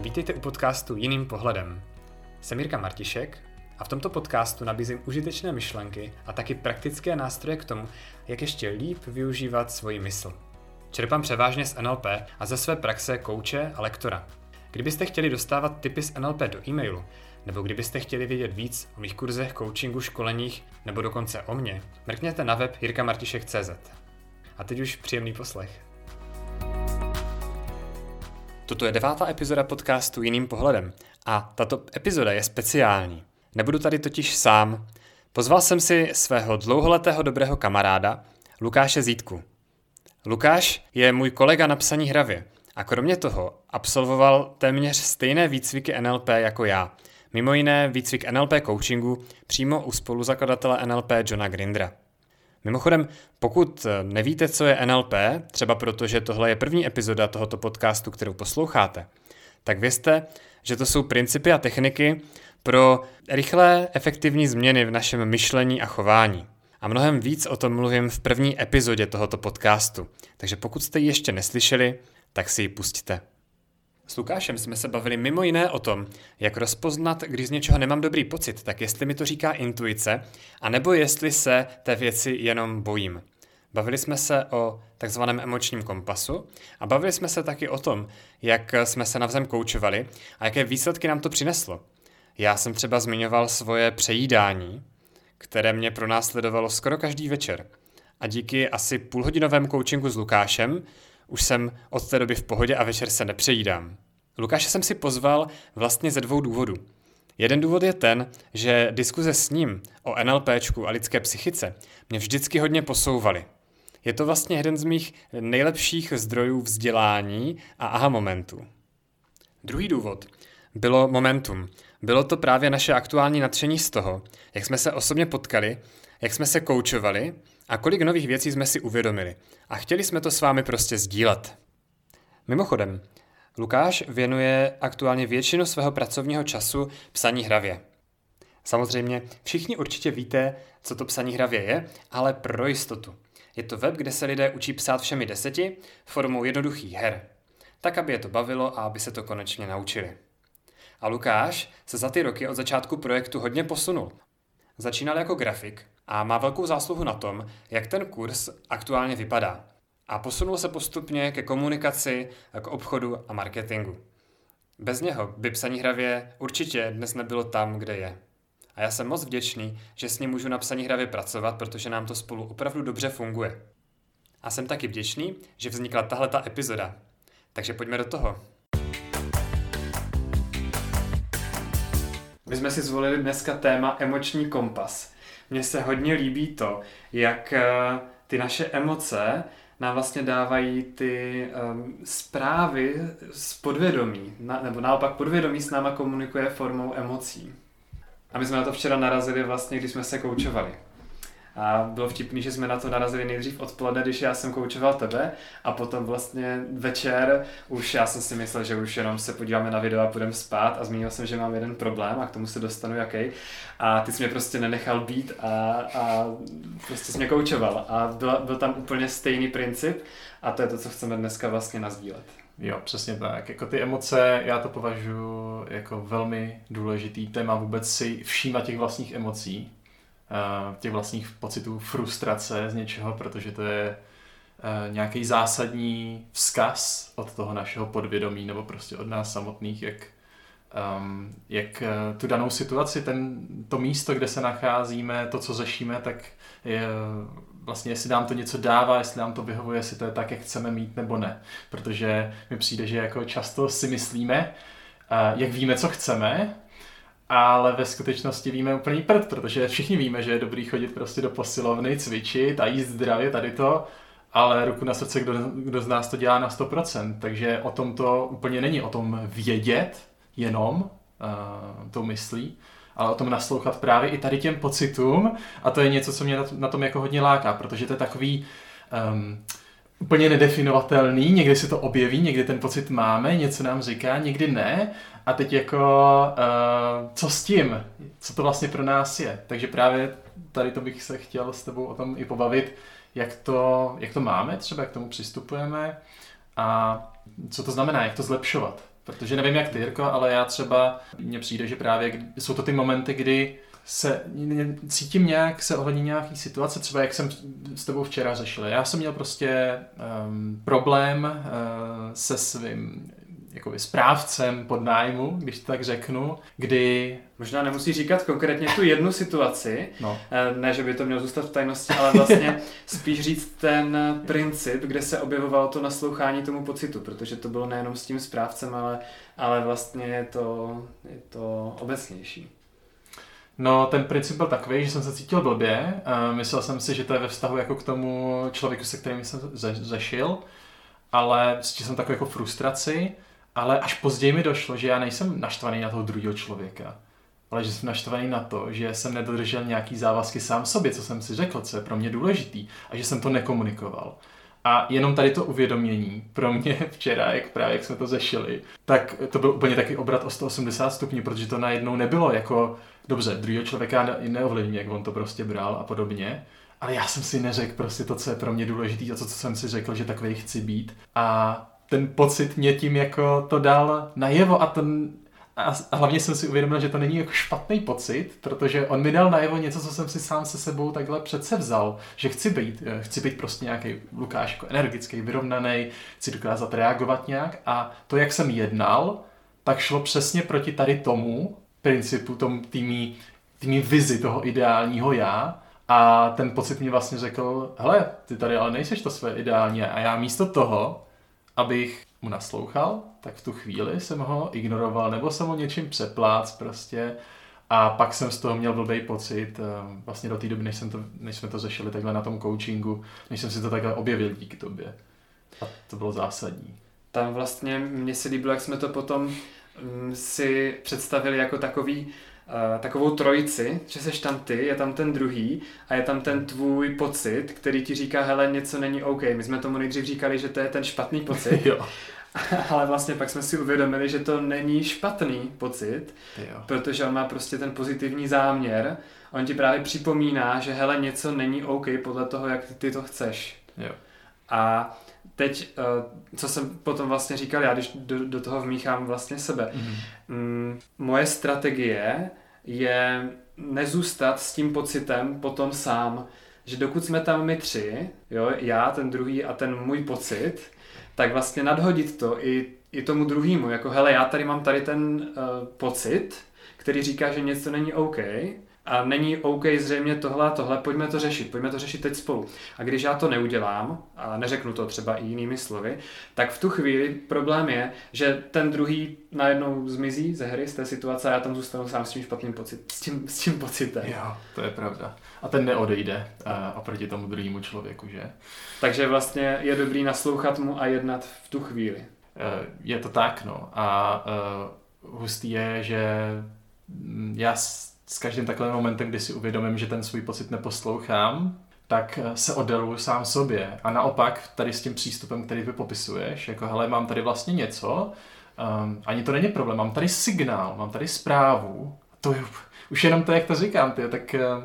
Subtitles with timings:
[0.00, 1.82] Vítejte u podcastu Jiným pohledem.
[2.40, 3.38] Jsem Jirka Martišek
[3.78, 7.88] a v tomto podcastu nabízím užitečné myšlenky a taky praktické nástroje k tomu,
[8.28, 10.32] jak ještě líp využívat svoji mysl.
[10.90, 12.06] Čerpám převážně z NLP
[12.38, 14.26] a ze své praxe kouče a lektora.
[14.70, 17.04] Kdybyste chtěli dostávat tipy z NLP do e-mailu,
[17.46, 22.44] nebo kdybyste chtěli vědět víc o mých kurzech, coachingu, školeních, nebo dokonce o mně, mrkněte
[22.44, 23.70] na web jirkamartišek.cz.
[24.58, 25.87] A teď už příjemný poslech.
[28.68, 30.92] Toto je devátá epizoda podcastu Jiným pohledem
[31.26, 33.24] a tato epizoda je speciální.
[33.54, 34.86] Nebudu tady totiž sám.
[35.32, 38.24] Pozval jsem si svého dlouholetého dobrého kamaráda,
[38.60, 39.42] Lukáše Zítku.
[40.26, 42.44] Lukáš je můj kolega na psaní hravě
[42.76, 46.92] a kromě toho absolvoval téměř stejné výcviky NLP jako já.
[47.32, 51.92] Mimo jiné výcvik NLP coachingu přímo u spoluzakladatele NLP Johna Grindra.
[52.64, 55.14] Mimochodem, pokud nevíte, co je NLP,
[55.50, 59.06] třeba proto, že tohle je první epizoda tohoto podcastu, kterou posloucháte,
[59.64, 60.26] tak vězte,
[60.62, 62.20] že to jsou principy a techniky
[62.62, 66.46] pro rychlé, efektivní změny v našem myšlení a chování.
[66.80, 70.08] A mnohem víc o tom mluvím v první epizodě tohoto podcastu.
[70.36, 71.98] Takže pokud jste ji ještě neslyšeli,
[72.32, 73.20] tak si ji pustíte.
[74.08, 76.06] S Lukášem jsme se bavili mimo jiné o tom,
[76.40, 80.24] jak rozpoznat, když z něčeho nemám dobrý pocit, tak jestli mi to říká intuice,
[80.60, 83.22] anebo jestli se té věci jenom bojím.
[83.74, 86.46] Bavili jsme se o takzvaném emočním kompasu
[86.80, 88.08] a bavili jsme se taky o tom,
[88.42, 90.08] jak jsme se navzem koučovali
[90.40, 91.82] a jaké výsledky nám to přineslo.
[92.38, 94.84] Já jsem třeba zmiňoval svoje přejídání,
[95.38, 97.66] které mě pronásledovalo skoro každý večer.
[98.20, 100.82] A díky asi půlhodinovém coachingu s Lukášem
[101.28, 103.96] už jsem od té doby v pohodě a večer se nepřejídám.
[104.38, 106.74] Lukáše jsem si pozval vlastně ze dvou důvodů.
[107.38, 111.74] Jeden důvod je ten, že diskuze s ním o NLPčku a lidské psychice
[112.10, 113.44] mě vždycky hodně posouvaly.
[114.04, 118.66] Je to vlastně jeden z mých nejlepších zdrojů vzdělání a aha momentů.
[119.64, 120.26] Druhý důvod
[120.74, 121.68] bylo momentum.
[122.02, 124.22] Bylo to právě naše aktuální nadšení z toho,
[124.54, 125.78] jak jsme se osobně potkali,
[126.20, 127.34] jak jsme se koučovali
[127.68, 129.36] a kolik nových věcí jsme si uvědomili.
[129.68, 131.58] A chtěli jsme to s vámi prostě sdílet.
[132.48, 133.02] Mimochodem,
[133.58, 137.80] Lukáš věnuje aktuálně většinu svého pracovního času psaní hravě.
[138.64, 143.14] Samozřejmě všichni určitě víte, co to psaní hravě je, ale pro jistotu.
[143.56, 145.76] Je to web, kde se lidé učí psát všemi deseti
[146.06, 147.26] formou jednoduchých her.
[147.80, 150.16] Tak, aby je to bavilo a aby se to konečně naučili.
[151.00, 154.12] A Lukáš se za ty roky od začátku projektu hodně posunul.
[154.78, 159.64] Začínal jako grafik a má velkou zásluhu na tom, jak ten kurz aktuálně vypadá.
[160.06, 162.28] A posunul se postupně ke komunikaci,
[162.60, 163.96] k obchodu a marketingu.
[164.78, 168.18] Bez něho by psaní hravě určitě dnes nebylo tam, kde je.
[168.74, 172.06] A já jsem moc vděčný, že s ním můžu na psaní hravě pracovat, protože nám
[172.06, 173.62] to spolu opravdu dobře funguje.
[174.42, 176.94] A jsem taky vděčný, že vznikla tahle ta epizoda.
[177.52, 178.36] Takže pojďme do toho.
[182.48, 185.17] My jsme si zvolili dneska téma emoční kompas.
[185.50, 186.80] Mně se hodně líbí to,
[187.12, 187.64] jak eh,
[188.26, 189.44] ty naše emoce
[189.80, 192.94] nám vlastně dávají ty um, zprávy
[193.30, 197.54] z podvědomí, na, nebo naopak podvědomí s náma komunikuje formou emocí.
[198.32, 200.74] A my jsme na to včera narazili vlastně, když jsme se koučovali.
[201.58, 205.32] A bylo vtipný, že jsme na to narazili nejdřív odpoledne, když já jsem koučoval tebe
[205.64, 209.78] a potom vlastně večer už já jsem si myslel, že už jenom se podíváme na
[209.78, 212.60] video a půjdeme spát a zmínil jsem, že mám jeden problém a k tomu se
[212.60, 213.18] dostanu jaký.
[213.78, 216.26] A ty jsi mě prostě nenechal být a, a
[216.86, 220.02] prostě jsi mě koučoval a byl, byl tam úplně stejný princip
[220.42, 222.24] a to je to, co chceme dneska vlastně nazdílet.
[222.58, 223.48] Jo, přesně tak.
[223.48, 229.12] Jako ty emoce, já to považuji jako velmi důležitý téma vůbec si všímat těch vlastních
[229.12, 229.70] emocí,
[230.78, 233.96] těch vlastních pocitů frustrace z něčeho, protože to je
[234.58, 240.06] eh, nějaký zásadní vzkaz od toho našeho podvědomí nebo prostě od nás samotných, jak,
[240.98, 246.00] um, jak eh, tu danou situaci, ten, to místo, kde se nacházíme, to, co řešíme,
[246.02, 246.16] tak
[246.64, 246.86] je
[247.62, 250.40] vlastně, jestli nám to něco dává, jestli nám to vyhovuje, jestli to je tak, jak
[250.40, 251.40] chceme mít nebo ne.
[251.70, 254.54] Protože mi přijde, že jako často si myslíme,
[255.36, 256.56] jak víme, co chceme,
[257.28, 261.30] ale ve skutečnosti víme úplný prd, protože všichni víme, že je dobrý chodit prostě do
[261.30, 263.86] posilovny, cvičit a jíst zdravě, tady to,
[264.32, 267.94] ale ruku na srdce, kdo, kdo z nás to dělá na 100%, takže o tom
[267.94, 272.56] to úplně není, o tom vědět jenom uh, to myslí,
[272.96, 275.36] ale o tom naslouchat právě i tady těm pocitům.
[275.62, 277.96] A to je něco, co mě na, na tom jako hodně láká, protože to je
[277.96, 278.46] takový
[279.12, 279.44] um,
[279.98, 284.90] úplně nedefinovatelný, někdy se to objeví, někdy ten pocit máme, něco nám říká, někdy ne
[285.26, 285.78] a teď jako,
[286.38, 287.84] uh, co s tím?
[288.18, 289.40] Co to vlastně pro nás je?
[289.46, 290.14] Takže právě
[290.52, 292.74] tady to bych se chtěl s tebou o tom i pobavit,
[293.14, 295.98] jak to, jak to máme, třeba jak k tomu přistupujeme
[296.56, 296.98] a
[297.50, 301.38] co to znamená, jak to zlepšovat Protože nevím jak ty, Jirko, ale já třeba, mně
[301.38, 303.58] přijde, že právě jsou to ty momenty, kdy
[303.90, 304.22] se
[304.88, 307.30] cítím nějak, se ohledně nějaký situace, třeba jak jsem
[307.74, 308.64] s tebou včera řešil.
[308.64, 309.78] Já jsem měl prostě
[310.26, 313.12] um, problém uh, se svým
[313.52, 317.18] jakoby správcem pod nájmu, když to tak řeknu, kdy...
[317.38, 320.18] Možná nemusí říkat konkrétně tu jednu situaci, no.
[320.30, 323.96] Eh, ne, že by to mělo zůstat v tajnosti, ale vlastně spíš říct ten
[324.26, 328.74] princip, kde se objevovalo to naslouchání tomu pocitu, protože to bylo nejenom s tím správcem,
[328.74, 328.98] ale,
[329.36, 330.76] ale vlastně je to,
[331.10, 332.57] je to obecnější.
[333.58, 336.00] No, ten princip byl takový, že jsem se cítil blbě.
[336.32, 339.40] Myslel jsem si, že to je ve vztahu jako k tomu člověku, se kterým jsem
[339.82, 340.38] řešil,
[341.12, 343.12] ale cítil jsem takovou jako frustraci,
[343.54, 346.96] ale až později mi došlo, že já nejsem naštvaný na toho druhého člověka,
[347.50, 351.22] ale že jsem naštvaný na to, že jsem nedodržel nějaký závazky sám sobě, co jsem
[351.22, 354.14] si řekl, co je pro mě důležitý a že jsem to nekomunikoval.
[354.68, 359.14] A jenom tady to uvědomění pro mě včera, jak právě jak jsme to zešili, tak
[359.30, 362.76] to byl úplně taky obrat o 180 stupňů, protože to najednou nebylo jako,
[363.08, 366.46] dobře, druhého člověka neovlivní, jak on to prostě bral a podobně,
[366.80, 369.34] ale já jsem si neřekl prostě to, co je pro mě důležité a to, co
[369.34, 370.96] jsem si řekl, že takový chci být.
[371.14, 375.10] A ten pocit mě tím jako to dal najevo a ten
[375.58, 379.30] a hlavně jsem si uvědomil, že to není jako špatný pocit, protože on mi dal
[379.30, 383.02] najevo něco, co jsem si sám se sebou takhle přece vzal, že chci být, eh,
[383.02, 385.88] chci být prostě nějaký Lukáš jako energický, vyrovnaný,
[386.18, 387.58] chci dokázat reagovat nějak.
[387.66, 389.20] A to, jak jsem jednal,
[389.64, 393.16] tak šlo přesně proti tady tomu principu, tom týmí,
[393.58, 395.62] týmí vizi toho ideálního já.
[395.88, 400.00] A ten pocit mě vlastně řekl, hele, ty tady ale nejseš to své ideální a
[400.00, 401.06] já místo toho,
[401.56, 406.52] abych mu naslouchal, tak v tu chvíli jsem ho ignoroval, nebo jsem ho něčím přeplác
[406.52, 407.16] prostě
[407.70, 410.90] a pak jsem z toho měl blbý pocit, eh, vlastně do té doby, než, jsem
[410.90, 414.34] to, než jsme to řešili takhle na tom coachingu, než jsem si to takhle objevil
[414.34, 414.94] díky tobě.
[415.62, 416.76] A to bylo zásadní.
[417.12, 419.34] Tam vlastně mně se líbilo, jak jsme to potom
[419.82, 422.08] mm, si představili jako takový
[422.48, 426.46] Uh, takovou trojici, že seš tam ty, je tam ten druhý a je tam ten
[426.46, 429.22] tvůj pocit, který ti říká, hele, něco není OK.
[429.22, 431.60] My jsme tomu nejdřív říkali, že to je ten špatný pocit.
[431.66, 431.86] jo.
[432.70, 436.62] Ale vlastně pak jsme si uvědomili, že to není špatný pocit, jo.
[436.66, 438.96] protože on má prostě ten pozitivní záměr.
[439.32, 443.62] On ti právě připomíná, že hele, něco není OK podle toho, jak ty to chceš.
[443.78, 443.92] Jo.
[444.48, 444.96] A
[445.36, 449.72] teď, eh, co jsem potom vlastně říkal já, když do, do toho vmíchám vlastně sebe.
[449.74, 450.78] Mm-hmm.
[450.98, 452.30] Moje strategie
[452.68, 456.26] je nezůstat s tím pocitem potom sám,
[456.64, 460.54] že dokud jsme tam my tři, jo, já, ten druhý a ten můj pocit,
[461.14, 465.14] tak vlastně nadhodit to i, i tomu druhému, jako hele, já tady mám tady ten
[465.14, 466.30] uh, pocit,
[466.76, 468.18] který říká, že něco není OK,
[468.88, 472.46] a není OK zřejmě tohle a tohle, pojďme to řešit, pojďme to řešit teď spolu.
[472.78, 475.98] A když já to neudělám, a neřeknu to třeba i jinými slovy,
[476.34, 480.84] tak v tu chvíli problém je, že ten druhý najednou zmizí ze hry, z té
[480.84, 484.02] situace a já tam zůstanu sám s tím špatným pocit, s tím, s tím pocitem.
[484.06, 485.16] Jo, to je pravda.
[485.42, 488.30] A ten neodejde uh, oproti tomu druhému člověku, že?
[488.80, 491.96] Takže vlastně je dobrý naslouchat mu a jednat v tu chvíli.
[491.98, 492.04] Uh,
[492.80, 493.70] je to tak, no.
[493.72, 494.24] A
[495.02, 496.02] uh, hustý je, že
[497.34, 502.36] já s každým takovým momentem, kdy si uvědomím, že ten svůj pocit neposlouchám, tak eh,
[502.36, 503.80] se oddaluju sám sobě.
[503.84, 508.12] A naopak tady s tím přístupem, který ty popisuješ, jako hele, mám tady vlastně něco,
[508.82, 512.44] um, ani to není problém, mám tady signál, mám tady zprávu, to je,
[512.90, 514.64] už jenom to, jak to říkám, ty, tak uh,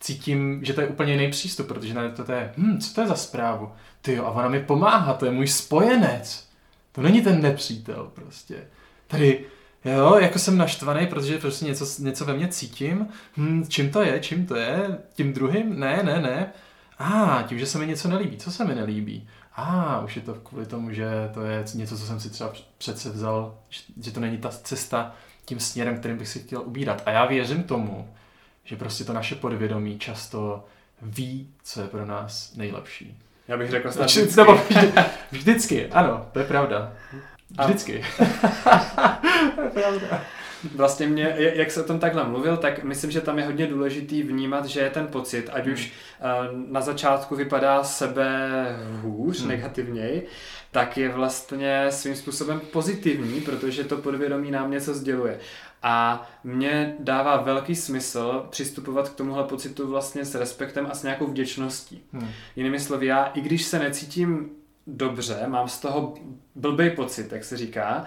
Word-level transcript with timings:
cítím, 0.00 0.64
že 0.64 0.72
to 0.72 0.80
je 0.80 0.86
úplně 0.86 1.12
jiný 1.12 1.30
přístup, 1.30 1.68
protože 1.68 1.94
na 1.94 2.08
to, 2.08 2.24
to 2.24 2.32
je, 2.32 2.52
hm, 2.56 2.78
co 2.78 2.94
to 2.94 3.00
je 3.00 3.06
za 3.06 3.16
zprávu? 3.16 3.72
Ty 4.02 4.14
jo, 4.14 4.24
a 4.24 4.30
ona 4.30 4.48
mi 4.48 4.60
pomáhá, 4.60 5.14
to 5.14 5.24
je 5.24 5.30
můj 5.30 5.48
spojenec. 5.48 6.48
To 6.92 7.02
není 7.02 7.22
ten 7.22 7.42
nepřítel 7.42 8.10
prostě. 8.14 8.66
Tady 9.06 9.44
Jo, 9.84 10.18
jako 10.18 10.38
jsem 10.38 10.58
naštvaný, 10.58 11.06
protože 11.06 11.38
prostě 11.38 11.64
něco, 11.64 11.86
něco 11.98 12.24
ve 12.24 12.34
mně 12.34 12.48
cítím. 12.48 13.08
Hm, 13.36 13.64
čím 13.68 13.90
to 13.90 14.02
je, 14.02 14.20
čím 14.20 14.46
to 14.46 14.56
je? 14.56 14.98
Tím 15.14 15.32
druhým? 15.32 15.80
Ne, 15.80 16.02
ne, 16.02 16.20
ne. 16.20 16.52
A, 16.98 17.24
ah, 17.24 17.42
tím, 17.42 17.58
že 17.58 17.66
se 17.66 17.78
mi 17.78 17.86
něco 17.86 18.08
nelíbí. 18.08 18.36
Co 18.36 18.52
se 18.52 18.64
mi 18.64 18.74
nelíbí? 18.74 19.28
A, 19.56 19.62
ah, 19.62 20.04
už 20.04 20.16
je 20.16 20.22
to 20.22 20.34
kvůli 20.34 20.66
tomu, 20.66 20.92
že 20.92 21.30
to 21.34 21.42
je 21.42 21.64
něco, 21.74 21.98
co 21.98 22.06
jsem 22.06 22.20
si 22.20 22.30
třeba 22.30 22.52
přece 22.78 23.10
vzal, 23.10 23.58
že 24.00 24.10
to 24.10 24.20
není 24.20 24.38
ta 24.38 24.48
cesta 24.48 25.14
tím 25.44 25.60
směrem, 25.60 25.98
kterým 25.98 26.18
bych 26.18 26.28
si 26.28 26.40
chtěl 26.40 26.60
ubírat. 26.60 27.02
A 27.06 27.10
já 27.10 27.26
věřím 27.26 27.62
tomu, 27.62 28.08
že 28.64 28.76
prostě 28.76 29.04
to 29.04 29.12
naše 29.12 29.34
podvědomí 29.34 29.98
často 29.98 30.64
ví, 31.02 31.48
co 31.62 31.80
je 31.80 31.86
pro 31.86 32.06
nás 32.06 32.54
nejlepší. 32.56 33.18
Já 33.48 33.56
bych 33.56 33.70
řekl 33.70 33.92
snad 33.92 34.06
vždycky. 34.06 34.42
vždycky. 34.42 35.00
vždycky, 35.30 35.88
ano, 35.88 36.26
to 36.32 36.38
je 36.38 36.44
pravda. 36.44 36.92
Vždycky. 37.64 38.04
pravda. 39.72 40.24
Vlastně 40.74 41.06
mě, 41.06 41.34
jak 41.38 41.70
se 41.70 41.84
o 41.84 41.86
tom 41.86 41.98
takhle 41.98 42.24
mluvil, 42.24 42.56
tak 42.56 42.84
myslím, 42.84 43.10
že 43.10 43.20
tam 43.20 43.38
je 43.38 43.44
hodně 43.44 43.66
důležitý 43.66 44.22
vnímat, 44.22 44.66
že 44.66 44.80
je 44.80 44.90
ten 44.90 45.06
pocit, 45.06 45.50
ať 45.52 45.66
už 45.66 45.92
uh, 46.20 46.70
na 46.70 46.80
začátku 46.80 47.36
vypadá 47.36 47.84
sebe 47.84 48.50
hůř, 49.02 49.40
hmm. 49.40 49.48
negativněji, 49.48 50.26
tak 50.70 50.96
je 50.96 51.08
vlastně 51.08 51.86
svým 51.90 52.16
způsobem 52.16 52.60
pozitivní, 52.72 53.40
protože 53.40 53.84
to 53.84 53.96
podvědomí 53.96 54.50
nám 54.50 54.70
něco 54.70 54.94
sděluje. 54.94 55.38
A 55.82 56.26
mně 56.44 56.94
dává 56.98 57.36
velký 57.36 57.76
smysl 57.76 58.46
přistupovat 58.50 59.08
k 59.08 59.14
tomuhle 59.14 59.44
pocitu 59.44 59.88
vlastně 59.88 60.24
s 60.24 60.34
respektem 60.34 60.86
a 60.90 60.94
s 60.94 61.02
nějakou 61.02 61.26
vděčností. 61.26 62.02
Hmm. 62.12 62.28
Jinými 62.56 62.80
slovy, 62.80 63.06
já 63.06 63.24
i 63.24 63.40
když 63.40 63.64
se 63.64 63.78
necítím 63.78 64.50
dobře, 64.86 65.42
mám 65.46 65.68
z 65.68 65.80
toho 65.80 66.14
blbý 66.54 66.90
pocit, 66.90 67.32
jak 67.32 67.44
se 67.44 67.56
říká, 67.56 68.04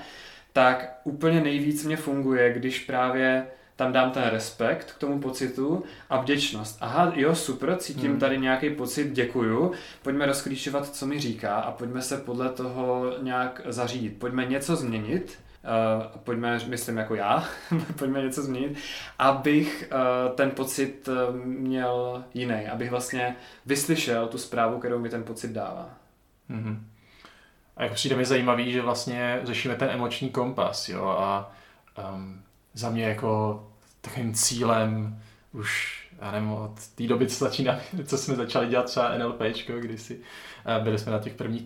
tak 0.53 0.99
úplně 1.03 1.41
nejvíc 1.41 1.85
mě 1.85 1.97
funguje, 1.97 2.53
když 2.53 2.79
právě 2.79 3.47
tam 3.77 3.93
dám 3.93 4.11
ten 4.11 4.23
respekt 4.23 4.91
k 4.91 4.97
tomu 4.97 5.19
pocitu 5.19 5.83
a 6.09 6.21
vděčnost. 6.21 6.77
Aha, 6.81 7.11
jo, 7.15 7.35
super, 7.35 7.75
cítím 7.77 8.11
hmm. 8.11 8.19
tady 8.19 8.37
nějaký 8.37 8.69
pocit, 8.69 9.11
děkuju, 9.11 9.71
pojďme 10.03 10.25
rozklíčovat, 10.25 10.95
co 10.95 11.05
mi 11.05 11.19
říká 11.19 11.55
a 11.55 11.71
pojďme 11.71 12.01
se 12.01 12.17
podle 12.17 12.49
toho 12.49 13.13
nějak 13.21 13.61
zařídit. 13.65 14.19
Pojďme 14.19 14.45
něco 14.45 14.75
změnit, 14.75 15.39
uh, 15.63 16.03
pojďme, 16.23 16.59
myslím 16.67 16.97
jako 16.97 17.15
já, 17.15 17.43
pojďme 17.97 18.21
něco 18.21 18.41
změnit, 18.41 18.77
abych 19.19 19.89
uh, 19.91 20.35
ten 20.35 20.51
pocit 20.51 21.07
uh, 21.07 21.35
měl 21.45 22.23
jiný, 22.33 22.67
abych 22.67 22.89
vlastně 22.89 23.35
vyslyšel 23.65 24.27
tu 24.27 24.37
zprávu, 24.37 24.79
kterou 24.79 24.99
mi 24.99 25.09
ten 25.09 25.23
pocit 25.23 25.51
dává. 25.51 26.06
Mm-hmm. 26.49 26.79
A 27.77 27.83
jako 27.83 27.95
přijde 27.95 28.15
mi 28.15 28.25
zajímavý, 28.25 28.71
že 28.71 28.81
vlastně 28.81 29.39
řešíme 29.43 29.75
ten 29.75 29.89
emoční 29.89 30.29
kompas, 30.29 30.89
jo, 30.89 31.05
a 31.05 31.51
um, 32.13 32.41
za 32.73 32.89
mě 32.89 33.03
jako 33.03 33.63
takovým 34.01 34.33
cílem 34.33 35.21
už 35.51 35.97
já 36.21 36.31
nevím, 36.31 36.51
od 36.51 36.87
té 36.95 37.07
doby, 37.07 37.27
co, 37.27 37.45
začíná, 37.45 37.79
co 38.05 38.17
jsme 38.17 38.35
začali 38.35 38.67
dělat 38.67 38.85
třeba 38.85 39.17
NLPčko, 39.17 39.73
kdysi 39.79 40.19
byli 40.83 40.97
jsme 40.97 41.11
na 41.11 41.19
těch 41.19 41.33
prvních 41.33 41.63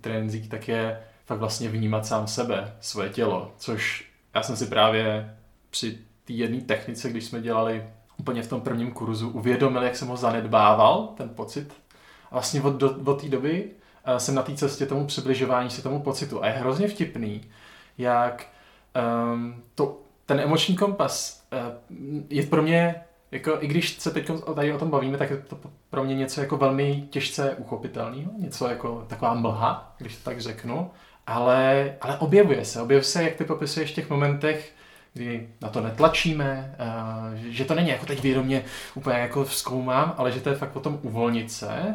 trenzích, 0.00 0.48
tak 0.48 0.68
je 0.68 1.00
fakt 1.26 1.38
vlastně 1.38 1.68
vnímat 1.68 2.06
sám 2.06 2.26
sebe, 2.26 2.72
svoje 2.80 3.08
tělo, 3.08 3.54
což 3.58 4.10
já 4.34 4.42
jsem 4.42 4.56
si 4.56 4.66
právě 4.66 5.34
při 5.70 5.98
té 6.24 6.32
jedné 6.32 6.60
technice, 6.60 7.10
když 7.10 7.24
jsme 7.24 7.40
dělali 7.40 7.84
úplně 8.16 8.42
v 8.42 8.48
tom 8.48 8.60
prvním 8.60 8.90
kurzu, 8.90 9.28
uvědomil, 9.30 9.82
jak 9.82 9.96
jsem 9.96 10.08
ho 10.08 10.16
zanedbával, 10.16 11.14
ten 11.16 11.28
pocit. 11.28 11.72
A 12.30 12.34
vlastně 12.34 12.62
od, 12.62 12.76
do, 12.76 12.96
od 13.04 13.20
té 13.20 13.28
doby 13.28 13.70
jsem 14.18 14.34
na 14.34 14.42
té 14.42 14.54
cestě 14.54 14.86
tomu 14.86 15.06
přibližování 15.06 15.70
se 15.70 15.82
tomu 15.82 16.02
pocitu. 16.02 16.44
A 16.44 16.46
je 16.46 16.52
hrozně 16.52 16.88
vtipný, 16.88 17.40
jak 17.98 18.46
um, 19.32 19.62
to, 19.74 19.98
ten 20.26 20.40
emoční 20.40 20.76
kompas 20.76 21.42
uh, 21.52 21.58
je 22.28 22.46
pro 22.46 22.62
mě 22.62 22.94
jako, 23.30 23.56
i 23.60 23.66
když 23.66 23.98
se 23.98 24.10
teď 24.10 24.30
tady 24.54 24.72
o 24.72 24.78
tom 24.78 24.90
bavíme, 24.90 25.18
tak 25.18 25.30
je 25.30 25.36
to 25.36 25.58
pro 25.90 26.04
mě 26.04 26.14
něco 26.14 26.40
jako 26.40 26.56
velmi 26.56 27.04
těžce 27.10 27.54
uchopitelného, 27.54 28.30
něco 28.38 28.68
jako 28.68 29.04
taková 29.08 29.34
mlha, 29.34 29.94
když 29.98 30.16
to 30.16 30.24
tak 30.24 30.40
řeknu, 30.40 30.90
ale, 31.26 31.92
ale 32.00 32.18
objevuje 32.18 32.64
se, 32.64 32.82
objevuje 32.82 33.04
se, 33.04 33.22
jak 33.24 33.34
ty 33.34 33.44
popisuješ 33.44 33.90
v 33.90 33.94
těch 33.94 34.10
momentech, 34.10 34.72
kdy 35.14 35.48
na 35.60 35.68
to 35.68 35.80
netlačíme, 35.80 36.76
uh, 36.80 37.34
že 37.34 37.64
to 37.64 37.74
není 37.74 37.88
jako 37.88 38.06
teď 38.06 38.22
vědomě 38.22 38.64
úplně 38.94 39.18
jako 39.18 39.44
zkoumám, 39.44 40.14
ale 40.16 40.32
že 40.32 40.40
to 40.40 40.48
je 40.48 40.54
fakt 40.54 40.76
o 40.76 40.80
tom 40.80 40.98
uvolnit 41.02 41.52
se, 41.52 41.94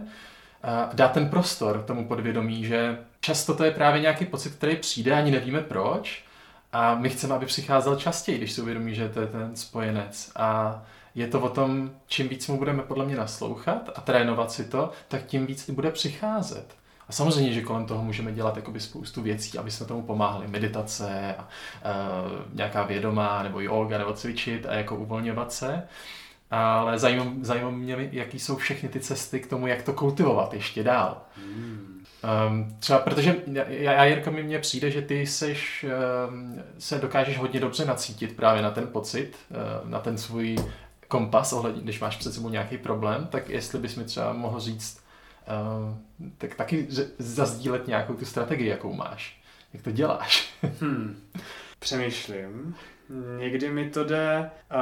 dát 0.93 1.11
ten 1.11 1.29
prostor 1.29 1.83
tomu 1.87 2.07
podvědomí, 2.07 2.65
že 2.65 2.97
často 3.19 3.55
to 3.55 3.63
je 3.63 3.71
právě 3.71 4.01
nějaký 4.01 4.25
pocit, 4.25 4.55
který 4.55 4.75
přijde, 4.75 5.13
ani 5.13 5.31
nevíme 5.31 5.61
proč, 5.61 6.25
a 6.73 6.95
my 6.95 7.09
chceme, 7.09 7.35
aby 7.35 7.45
přicházel 7.45 7.95
častěji, 7.95 8.37
když 8.37 8.51
si 8.51 8.61
uvědomí, 8.61 8.95
že 8.95 9.09
to 9.09 9.21
je 9.21 9.27
ten 9.27 9.55
spojenec. 9.55 10.31
A 10.35 10.81
je 11.15 11.27
to 11.27 11.41
o 11.41 11.49
tom, 11.49 11.91
čím 12.07 12.29
víc 12.29 12.47
mu 12.47 12.57
budeme 12.57 12.83
podle 12.83 13.05
mě 13.05 13.15
naslouchat 13.15 13.89
a 13.95 14.01
trénovat 14.01 14.51
si 14.51 14.65
to, 14.65 14.91
tak 15.07 15.25
tím 15.25 15.45
víc 15.45 15.69
bude 15.69 15.91
přicházet. 15.91 16.75
A 17.09 17.11
samozřejmě, 17.11 17.53
že 17.53 17.61
kolem 17.61 17.85
toho 17.85 18.03
můžeme 18.03 18.31
dělat 18.31 18.55
jakoby 18.55 18.79
spoustu 18.79 19.21
věcí, 19.21 19.57
aby 19.57 19.71
jsme 19.71 19.85
tomu 19.85 20.01
pomáhali. 20.01 20.47
Meditace, 20.47 21.35
a, 21.37 21.41
a, 21.41 21.47
nějaká 22.53 22.83
vědomá, 22.83 23.43
nebo 23.43 23.59
yoga, 23.59 23.97
nebo 23.97 24.13
cvičit 24.13 24.65
a 24.65 24.73
jako 24.73 24.95
uvolňovat 24.95 25.53
se. 25.53 25.83
Ale 26.51 26.99
zajímá, 26.99 27.69
mě, 27.69 28.09
jaký 28.11 28.39
jsou 28.39 28.55
všechny 28.55 28.89
ty 28.89 28.99
cesty 28.99 29.39
k 29.39 29.47
tomu, 29.47 29.67
jak 29.67 29.81
to 29.81 29.93
kultivovat 29.93 30.53
ještě 30.53 30.83
dál. 30.83 31.21
Hmm. 31.37 31.95
Um, 32.47 32.75
třeba 32.79 32.99
protože 32.99 33.35
já, 33.67 34.05
Jirka, 34.05 34.31
mi 34.31 34.43
mně 34.43 34.59
přijde, 34.59 34.91
že 34.91 35.01
ty 35.01 35.27
seš, 35.27 35.85
um, 36.29 36.63
se 36.79 36.99
dokážeš 36.99 37.37
hodně 37.37 37.59
dobře 37.59 37.85
nacítit 37.85 38.35
právě 38.35 38.61
na 38.61 38.71
ten 38.71 38.87
pocit, 38.87 39.35
uh, 39.49 39.89
na 39.89 39.99
ten 39.99 40.17
svůj 40.17 40.55
kompas, 41.07 41.53
ohledně, 41.53 41.81
když 41.81 41.99
máš 41.99 42.15
před 42.15 42.33
sebou 42.33 42.49
nějaký 42.49 42.77
problém, 42.77 43.27
tak 43.31 43.49
jestli 43.49 43.79
bys 43.79 43.95
mi 43.95 44.03
třeba 44.03 44.33
mohl 44.33 44.59
říct, 44.59 44.99
uh, 45.89 45.97
tak 46.37 46.55
taky 46.55 46.87
zazdílet 47.19 47.87
nějakou 47.87 48.13
tu 48.13 48.25
strategii, 48.25 48.67
jakou 48.67 48.93
máš. 48.93 49.41
Jak 49.73 49.83
to 49.83 49.91
děláš? 49.91 50.53
hmm. 50.81 51.21
Přemýšlím. 51.79 52.75
Někdy 53.37 53.69
mi 53.69 53.89
to 53.89 54.03
jde 54.03 54.51
uh, 54.73 54.79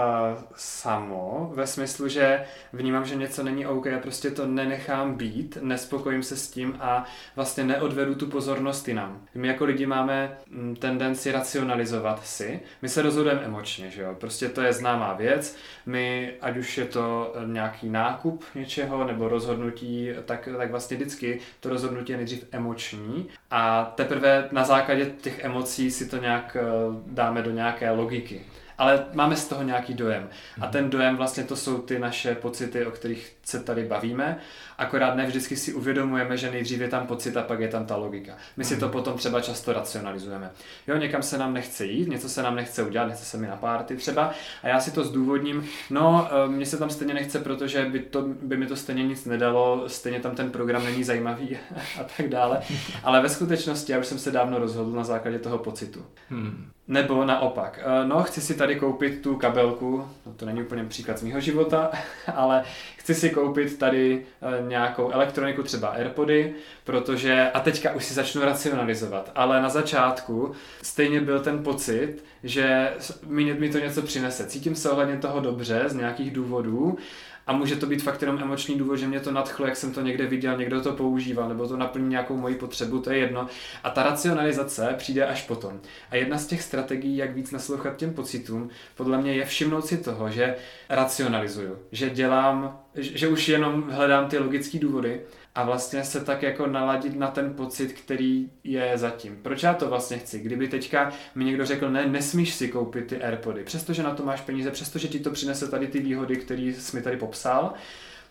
samo, 0.55 1.51
ve 1.55 1.67
smyslu, 1.67 2.07
že 2.07 2.43
vnímám, 2.73 3.05
že 3.05 3.15
něco 3.15 3.43
není 3.43 3.65
OK 3.65 3.87
a 3.87 3.99
prostě 3.99 4.31
to 4.31 4.47
nenechám 4.47 5.15
být, 5.15 5.57
nespokojím 5.61 6.23
se 6.23 6.35
s 6.37 6.51
tím 6.51 6.77
a 6.79 7.05
vlastně 7.35 7.63
neodvedu 7.63 8.15
tu 8.15 8.27
pozornost 8.27 8.87
jinam. 8.87 9.21
My 9.35 9.47
jako 9.47 9.65
lidi 9.65 9.85
máme 9.85 10.37
mm, 10.49 10.75
tendenci 10.75 11.31
racionalizovat 11.31 12.25
si. 12.25 12.59
My 12.81 12.89
se 12.89 13.01
rozhodujeme 13.01 13.41
emočně, 13.41 13.89
že 13.89 14.01
jo? 14.01 14.15
Prostě 14.19 14.49
to 14.49 14.61
je 14.61 14.73
známá 14.73 15.13
věc. 15.13 15.57
My, 15.85 16.33
ať 16.41 16.57
už 16.57 16.77
je 16.77 16.85
to 16.85 17.35
nějaký 17.45 17.89
nákup 17.89 18.43
něčeho 18.55 19.03
nebo 19.03 19.27
rozhodnutí, 19.27 20.09
tak, 20.25 20.49
tak 20.57 20.71
vlastně 20.71 20.97
vždycky 20.97 21.39
to 21.59 21.69
rozhodnutí 21.69 22.11
je 22.11 22.17
nejdřív 22.17 22.45
emoční 22.51 23.27
a 23.55 23.85
teprve 23.95 24.47
na 24.51 24.63
základě 24.63 25.05
těch 25.05 25.39
emocí 25.43 25.91
si 25.91 26.09
to 26.09 26.17
nějak 26.17 26.57
eh, 26.59 26.63
dáme 27.07 27.41
do 27.41 27.51
nějaké 27.51 27.91
logiky 27.91 28.13
logiky. 28.13 28.41
Ale 28.77 29.05
máme 29.13 29.35
z 29.35 29.47
toho 29.47 29.63
nějaký 29.63 29.93
dojem. 29.93 30.29
A 30.61 30.67
ten 30.67 30.89
dojem 30.89 31.17
vlastně 31.17 31.43
to 31.43 31.55
jsou 31.55 31.77
ty 31.77 31.99
naše 31.99 32.35
pocity, 32.35 32.85
o 32.85 32.91
kterých 32.91 33.35
se 33.43 33.63
tady 33.63 33.83
bavíme 33.83 34.39
akorát 34.77 35.15
ne 35.15 35.25
vždycky 35.25 35.55
si 35.55 35.73
uvědomujeme, 35.73 36.37
že 36.37 36.51
nejdřív 36.51 36.79
je 36.79 36.87
tam 36.87 37.07
pocit 37.07 37.37
a 37.37 37.41
pak 37.41 37.59
je 37.59 37.67
tam 37.67 37.85
ta 37.85 37.95
logika. 37.95 38.33
My 38.57 38.65
si 38.65 38.77
to 38.77 38.85
mhm. 38.85 38.91
potom 38.91 39.17
třeba 39.17 39.41
často 39.41 39.73
racionalizujeme. 39.73 40.51
Jo, 40.87 40.97
někam 40.97 41.23
se 41.23 41.37
nám 41.37 41.53
nechce 41.53 41.85
jít, 41.85 42.09
něco 42.09 42.29
se 42.29 42.43
nám 42.43 42.55
nechce 42.55 42.83
udělat, 42.83 43.07
nechce 43.07 43.25
se 43.25 43.37
mi 43.37 43.47
na 43.47 43.55
párty 43.55 43.95
třeba 43.95 44.33
a 44.63 44.67
já 44.67 44.79
si 44.79 44.91
to 44.91 45.03
zdůvodním, 45.03 45.65
no, 45.89 46.27
eh, 46.31 46.47
mně 46.47 46.65
se 46.65 46.77
tam 46.77 46.89
stejně 46.89 47.13
nechce, 47.13 47.39
protože 47.39 47.85
by, 47.85 47.99
to, 47.99 48.21
by 48.41 48.57
mi 48.57 48.65
to 48.65 48.75
stejně 48.75 49.03
nic 49.03 49.25
nedalo, 49.25 49.83
stejně 49.87 50.19
tam 50.19 50.35
ten 50.35 50.51
program 50.51 50.83
není 50.83 51.03
zajímavý 51.03 51.57
a 51.99 52.03
tak 52.17 52.27
dále. 52.27 52.61
Ale 53.03 53.21
ve 53.21 53.29
skutečnosti 53.29 53.91
já 53.91 53.99
už 53.99 54.07
jsem 54.07 54.19
se 54.19 54.31
dávno 54.31 54.59
rozhodl 54.59 54.91
na 54.91 55.03
základě 55.03 55.39
toho 55.39 55.57
pocitu. 55.57 56.05
Hmm. 56.29 56.69
Nebo 56.87 57.25
naopak, 57.25 57.79
eh, 57.81 58.07
no 58.07 58.23
chci 58.23 58.41
si 58.41 58.55
tady 58.55 58.75
koupit 58.75 59.21
tu 59.21 59.35
kabelku, 59.35 60.07
no 60.25 60.33
to 60.33 60.45
není 60.45 60.61
úplně 60.61 60.83
příklad 60.83 61.17
z 61.17 61.23
mého 61.23 61.39
života, 61.39 61.91
ale 62.35 62.63
chci 62.97 63.15
si 63.15 63.29
koupit 63.29 63.79
tady 63.79 64.25
eh, 64.41 64.69
nějakou 64.69 65.11
elektroniku, 65.11 65.63
třeba 65.63 65.87
Airpody, 65.87 66.53
protože, 66.83 67.51
a 67.53 67.59
teďka 67.59 67.91
už 67.91 68.05
si 68.05 68.13
začnu 68.13 68.41
racionalizovat, 68.41 69.31
ale 69.35 69.61
na 69.61 69.69
začátku 69.69 70.51
stejně 70.81 71.21
byl 71.21 71.39
ten 71.39 71.63
pocit, 71.63 72.23
že 72.43 72.93
mi, 73.25 73.53
mi 73.53 73.69
to 73.69 73.79
něco 73.79 74.01
přinese. 74.01 74.47
Cítím 74.47 74.75
se 74.75 74.89
ohledně 74.89 75.17
toho 75.17 75.39
dobře 75.39 75.83
z 75.87 75.95
nějakých 75.95 76.31
důvodů 76.31 76.97
a 77.47 77.53
může 77.53 77.75
to 77.75 77.85
být 77.85 78.03
fakt 78.03 78.21
jenom 78.21 78.39
emoční 78.39 78.77
důvod, 78.77 78.95
že 78.95 79.07
mě 79.07 79.19
to 79.19 79.31
nadchlo, 79.31 79.65
jak 79.65 79.75
jsem 79.75 79.91
to 79.91 80.01
někde 80.01 80.27
viděl, 80.27 80.57
někdo 80.57 80.81
to 80.81 80.91
používal, 80.91 81.49
nebo 81.49 81.67
to 81.67 81.77
naplní 81.77 82.09
nějakou 82.09 82.37
moji 82.37 82.55
potřebu, 82.55 82.99
to 82.99 83.11
je 83.11 83.17
jedno. 83.17 83.47
A 83.83 83.89
ta 83.89 84.03
racionalizace 84.03 84.95
přijde 84.97 85.25
až 85.25 85.43
potom. 85.43 85.79
A 86.09 86.15
jedna 86.15 86.37
z 86.37 86.47
těch 86.47 86.61
strategií, 86.61 87.17
jak 87.17 87.35
víc 87.35 87.51
naslouchat 87.51 87.97
těm 87.97 88.13
pocitům, 88.13 88.69
podle 88.95 89.21
mě 89.21 89.33
je 89.33 89.45
všimnout 89.45 89.85
si 89.85 89.97
toho, 89.97 90.29
že 90.29 90.55
racionalizuju, 90.89 91.77
že 91.91 92.09
dělám, 92.09 92.82
že 92.95 93.27
už 93.27 93.49
jenom 93.49 93.89
hledám 93.89 94.29
ty 94.29 94.37
logické 94.37 94.79
důvody 94.79 95.21
a 95.55 95.63
vlastně 95.63 96.03
se 96.03 96.19
tak 96.19 96.43
jako 96.43 96.67
naladit 96.67 97.15
na 97.15 97.27
ten 97.27 97.53
pocit, 97.53 97.93
který 97.93 98.49
je 98.63 98.91
zatím. 98.95 99.39
Proč 99.41 99.63
já 99.63 99.73
to 99.73 99.89
vlastně 99.89 100.17
chci? 100.17 100.39
Kdyby 100.39 100.67
teďka 100.67 101.11
mi 101.35 101.45
někdo 101.45 101.65
řekl, 101.65 101.89
ne, 101.89 102.05
nesmíš 102.05 102.53
si 102.53 102.67
koupit 102.67 103.07
ty 103.07 103.23
Airpody, 103.23 103.63
přestože 103.63 104.03
na 104.03 104.15
to 104.15 104.25
máš 104.25 104.41
peníze, 104.41 104.71
přestože 104.71 105.07
ti 105.07 105.19
to 105.19 105.31
přinese 105.31 105.67
tady 105.67 105.87
ty 105.87 105.99
výhody, 105.99 106.35
které 106.35 106.61
jsi 106.61 106.97
mi 106.97 107.03
tady 107.03 107.17
popsal, 107.17 107.73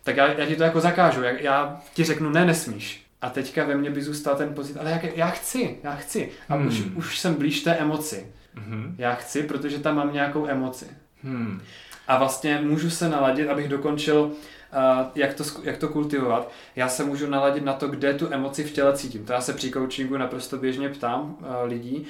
tak 0.03 0.17
já, 0.17 0.27
já 0.27 0.45
ti 0.45 0.55
to 0.55 0.63
jako 0.63 0.79
zakážu, 0.79 1.23
já, 1.23 1.31
já 1.31 1.81
ti 1.93 2.03
řeknu, 2.03 2.29
ne, 2.29 2.45
nesmíš. 2.45 3.05
A 3.21 3.29
teďka 3.29 3.65
ve 3.65 3.75
mně 3.75 3.89
by 3.91 4.01
zůstal 4.01 4.35
ten 4.35 4.53
pocit, 4.53 4.77
ale 4.77 4.91
jak, 4.91 5.17
já 5.17 5.29
chci, 5.29 5.77
já 5.83 5.95
chci. 5.95 6.31
A 6.49 6.55
hmm. 6.55 6.67
už, 6.67 6.83
už 6.95 7.19
jsem 7.19 7.33
blíž 7.33 7.61
té 7.61 7.75
emoci. 7.75 8.27
Hmm. 8.55 8.95
Já 8.97 9.15
chci, 9.15 9.43
protože 9.43 9.79
tam 9.79 9.95
mám 9.95 10.13
nějakou 10.13 10.47
emoci. 10.47 10.85
Hmm. 11.23 11.61
A 12.07 12.17
vlastně 12.17 12.59
můžu 12.61 12.89
se 12.89 13.09
naladit, 13.09 13.49
abych 13.49 13.67
dokončil 13.67 14.31
jak 15.15 15.33
to, 15.33 15.43
jak 15.63 15.77
to 15.77 15.87
kultivovat, 15.87 16.51
já 16.75 16.89
se 16.89 17.03
můžu 17.03 17.27
naladit 17.27 17.63
na 17.63 17.73
to, 17.73 17.87
kde 17.87 18.13
tu 18.13 18.33
emoci 18.33 18.63
v 18.63 18.71
těle 18.71 18.97
cítím. 18.97 19.25
To 19.25 19.33
já 19.33 19.41
se 19.41 19.53
při 19.53 19.71
coachingu 19.71 20.17
naprosto 20.17 20.57
běžně 20.57 20.89
ptám 20.89 21.37
lidí. 21.63 22.05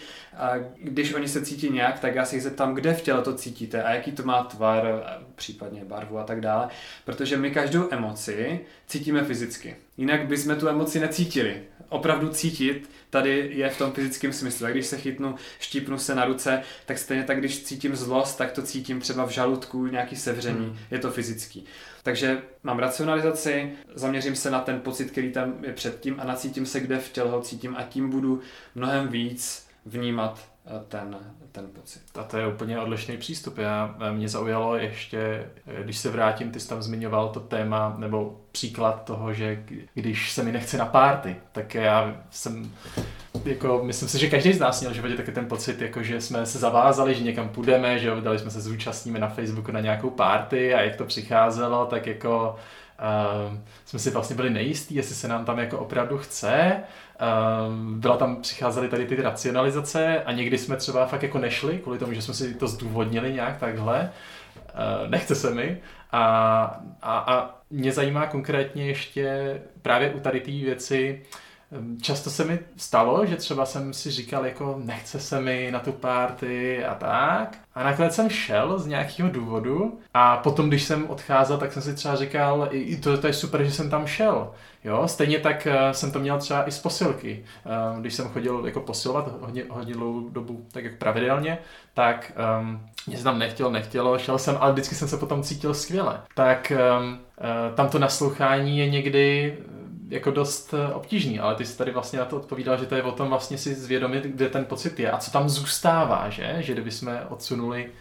Když 0.77 1.13
oni 1.13 1.27
se 1.27 1.45
cítí 1.45 1.69
nějak, 1.69 1.99
tak 1.99 2.15
já 2.15 2.25
se 2.25 2.35
jich 2.35 2.43
zeptám, 2.43 2.73
kde 2.73 2.93
v 2.93 3.01
těle 3.01 3.21
to 3.21 3.33
cítíte 3.33 3.83
a 3.83 3.93
jaký 3.93 4.11
to 4.11 4.23
má 4.23 4.43
tvar, 4.43 5.03
případně 5.35 5.85
barvu 5.85 6.17
a 6.19 6.23
tak 6.23 6.41
dále. 6.41 6.67
Protože 7.05 7.37
my 7.37 7.51
každou 7.51 7.87
emoci 7.91 8.59
cítíme 8.87 9.23
fyzicky. 9.23 9.75
Jinak 9.97 10.27
bychom 10.27 10.55
tu 10.55 10.67
emoci 10.67 10.99
necítili. 10.99 11.61
Opravdu 11.89 12.29
cítit 12.29 12.89
tady 13.09 13.51
je 13.53 13.69
v 13.69 13.77
tom 13.77 13.91
fyzickém 13.91 14.33
smyslu. 14.33 14.65
A 14.65 14.69
když 14.69 14.85
se 14.85 14.97
chytnu, 14.97 15.35
štípnu 15.59 15.97
se 15.97 16.15
na 16.15 16.25
ruce, 16.25 16.61
tak 16.85 16.97
stejně 16.97 17.23
tak, 17.23 17.39
když 17.39 17.63
cítím 17.63 17.95
zlost, 17.95 18.35
tak 18.35 18.51
to 18.51 18.61
cítím 18.61 19.01
třeba 19.01 19.25
v 19.25 19.29
žaludku, 19.29 19.87
nějaký 19.87 20.15
sevření, 20.15 20.65
hmm. 20.65 20.77
je 20.91 20.99
to 20.99 21.11
fyzický. 21.11 21.65
Takže 22.03 22.41
mám 22.63 22.79
racionalizaci, 22.79 23.71
zaměřím 23.95 24.35
se 24.35 24.51
na 24.51 24.61
ten 24.61 24.79
pocit, 24.79 25.11
který 25.11 25.31
tam 25.31 25.53
je 25.61 25.73
předtím 25.73 26.15
a 26.19 26.23
nacítím 26.23 26.65
se, 26.65 26.79
kde 26.79 26.97
v 26.97 27.11
těle 27.11 27.31
ho 27.31 27.41
cítím 27.41 27.75
a 27.77 27.83
tím 27.83 28.09
budu 28.09 28.41
mnohem 28.75 29.07
víc 29.07 29.67
vnímat 29.85 30.47
eh, 30.65 30.83
ten, 30.87 31.17
ten 31.51 31.67
pocit. 31.67 32.01
A 32.15 32.23
to 32.23 32.37
je 32.37 32.47
úplně 32.47 32.79
odlišný 32.79 33.17
přístup. 33.17 33.57
Já, 33.57 33.95
eh, 33.99 34.11
mě 34.11 34.29
zaujalo 34.29 34.75
ještě, 34.75 35.17
eh, 35.67 35.83
když 35.83 35.97
se 35.97 36.09
vrátím, 36.09 36.51
ty 36.51 36.59
jsi 36.59 36.69
tam 36.69 36.81
zmiňoval 36.81 37.29
to 37.29 37.39
téma, 37.39 37.95
nebo 37.97 38.41
příklad 38.51 39.03
toho, 39.03 39.33
že 39.33 39.63
když 39.93 40.31
se 40.31 40.43
mi 40.43 40.51
nechce 40.51 40.77
na 40.77 40.85
párty, 40.85 41.35
tak 41.51 41.75
já 41.75 42.23
jsem 42.29 42.71
jako, 43.45 43.81
myslím 43.83 44.09
si, 44.09 44.19
že 44.19 44.29
každý 44.29 44.53
z 44.53 44.59
nás 44.59 44.81
měl 44.81 44.91
v 44.91 44.95
životě 44.95 45.15
taky 45.15 45.31
ten 45.31 45.45
pocit, 45.45 45.81
jako, 45.81 46.03
že 46.03 46.21
jsme 46.21 46.45
se 46.45 46.59
zavázali, 46.59 47.15
že 47.15 47.23
někam 47.23 47.49
půjdeme, 47.49 47.99
že 47.99 48.07
jo, 48.07 48.21
dali 48.21 48.39
jsme 48.39 48.51
se 48.51 48.61
zúčastníme 48.61 49.19
na 49.19 49.29
Facebooku 49.29 49.71
na 49.71 49.79
nějakou 49.79 50.09
party 50.09 50.73
a 50.73 50.81
jak 50.81 50.95
to 50.95 51.05
přicházelo, 51.05 51.85
tak 51.85 52.07
jako 52.07 52.55
uh, 53.49 53.57
jsme 53.85 53.99
si 53.99 54.11
vlastně 54.11 54.35
byli 54.35 54.49
nejistí, 54.49 54.95
jestli 54.95 55.15
se 55.15 55.27
nám 55.27 55.45
tam 55.45 55.59
jako 55.59 55.79
opravdu 55.79 56.17
chce. 56.17 56.83
Uh, 57.21 57.75
byla 57.75 58.17
tam, 58.17 58.41
přicházely 58.41 58.89
tady 58.89 59.05
ty 59.05 59.15
racionalizace 59.21 60.23
a 60.23 60.31
někdy 60.31 60.57
jsme 60.57 60.77
třeba 60.77 61.05
fakt 61.05 61.23
jako 61.23 61.39
nešli, 61.39 61.77
kvůli 61.77 61.99
tomu, 61.99 62.13
že 62.13 62.21
jsme 62.21 62.33
si 62.33 62.53
to 62.53 62.67
zdůvodnili 62.67 63.33
nějak 63.33 63.57
takhle. 63.57 64.11
Uh, 64.55 65.09
nechce 65.09 65.35
se 65.35 65.53
mi. 65.53 65.77
A, 66.11 66.63
a, 67.01 67.17
a 67.17 67.55
mě 67.69 67.91
zajímá 67.91 68.27
konkrétně 68.27 68.85
ještě 68.87 69.61
právě 69.81 70.13
u 70.13 70.19
tady 70.19 70.39
té 70.39 70.51
věci, 70.51 71.21
Ehm, 71.21 71.52
často 72.01 72.29
se 72.29 72.43
mi 72.43 72.59
stalo, 72.77 73.25
že 73.25 73.35
třeba 73.35 73.65
jsem 73.65 73.93
si 73.93 74.11
říkal, 74.11 74.45
jako 74.45 74.81
nechce 74.83 75.19
se 75.19 75.41
mi 75.41 75.69
na 75.71 75.79
tu 75.79 75.91
party 75.91 76.85
a 76.85 76.95
tak. 76.95 77.57
A 77.75 77.83
nakonec 77.83 78.15
jsem 78.15 78.29
šel 78.29 78.79
z 78.79 78.87
nějakého 78.87 79.29
důvodu 79.29 79.99
a 80.13 80.37
potom, 80.37 80.67
když 80.67 80.83
jsem 80.83 81.09
odcházel, 81.09 81.57
tak 81.57 81.73
jsem 81.73 81.81
si 81.81 81.93
třeba 81.93 82.15
říkal, 82.15 82.67
i 82.71 82.97
to, 82.97 83.17
to 83.17 83.27
je 83.27 83.33
super, 83.33 83.63
že 83.63 83.71
jsem 83.71 83.89
tam 83.89 84.07
šel. 84.07 84.51
Jo, 84.83 85.07
stejně 85.07 85.39
tak 85.39 85.67
uh, 85.67 85.91
jsem 85.91 86.11
to 86.11 86.19
měl 86.19 86.39
třeba 86.39 86.67
i 86.67 86.71
z 86.71 86.79
posilky. 86.79 87.45
Když 87.99 88.13
jsem 88.13 88.27
chodil 88.27 88.65
jako 88.65 88.79
posilovat 88.79 89.41
hodně, 89.41 89.63
hodně 89.69 89.93
dlouhou 89.93 90.29
dobu, 90.29 90.65
tak 90.71 90.83
jak 90.83 90.97
pravidelně, 90.97 91.57
tak 91.93 92.31
um, 92.61 92.81
mě 93.07 93.17
se 93.17 93.23
tam 93.23 93.39
nechtělo, 93.39 93.71
nechtělo, 93.71 94.19
šel 94.19 94.37
jsem, 94.37 94.57
ale 94.59 94.71
vždycky 94.71 94.95
jsem 94.95 95.07
se 95.07 95.17
potom 95.17 95.43
cítil 95.43 95.73
skvěle. 95.73 96.21
Tak 96.35 96.71
um, 97.01 97.19
tam 97.75 97.89
to 97.89 97.99
naslouchání 97.99 98.77
je 98.77 98.89
někdy 98.89 99.57
jako 100.09 100.31
dost 100.31 100.73
eh, 100.73 100.93
obtížný, 100.93 101.39
ale 101.39 101.55
ty 101.55 101.65
jsi 101.65 101.77
tady 101.77 101.91
vlastně 101.91 102.19
na 102.19 102.25
to 102.25 102.37
odpovídal, 102.37 102.77
že 102.77 102.85
to 102.85 102.95
je 102.95 103.03
o 103.03 103.11
tom 103.11 103.29
vlastně 103.29 103.57
si 103.57 103.75
zvědomit, 103.75 104.23
kde 104.23 104.49
ten 104.49 104.65
pocit 104.65 104.99
je 104.99 105.11
a 105.11 105.17
co 105.17 105.31
tam 105.31 105.49
zůstává, 105.49 106.29
že? 106.29 106.55
Že 106.59 106.73
kdyby 106.73 106.91
jsme 106.91 107.25
odsunuli 107.29 107.91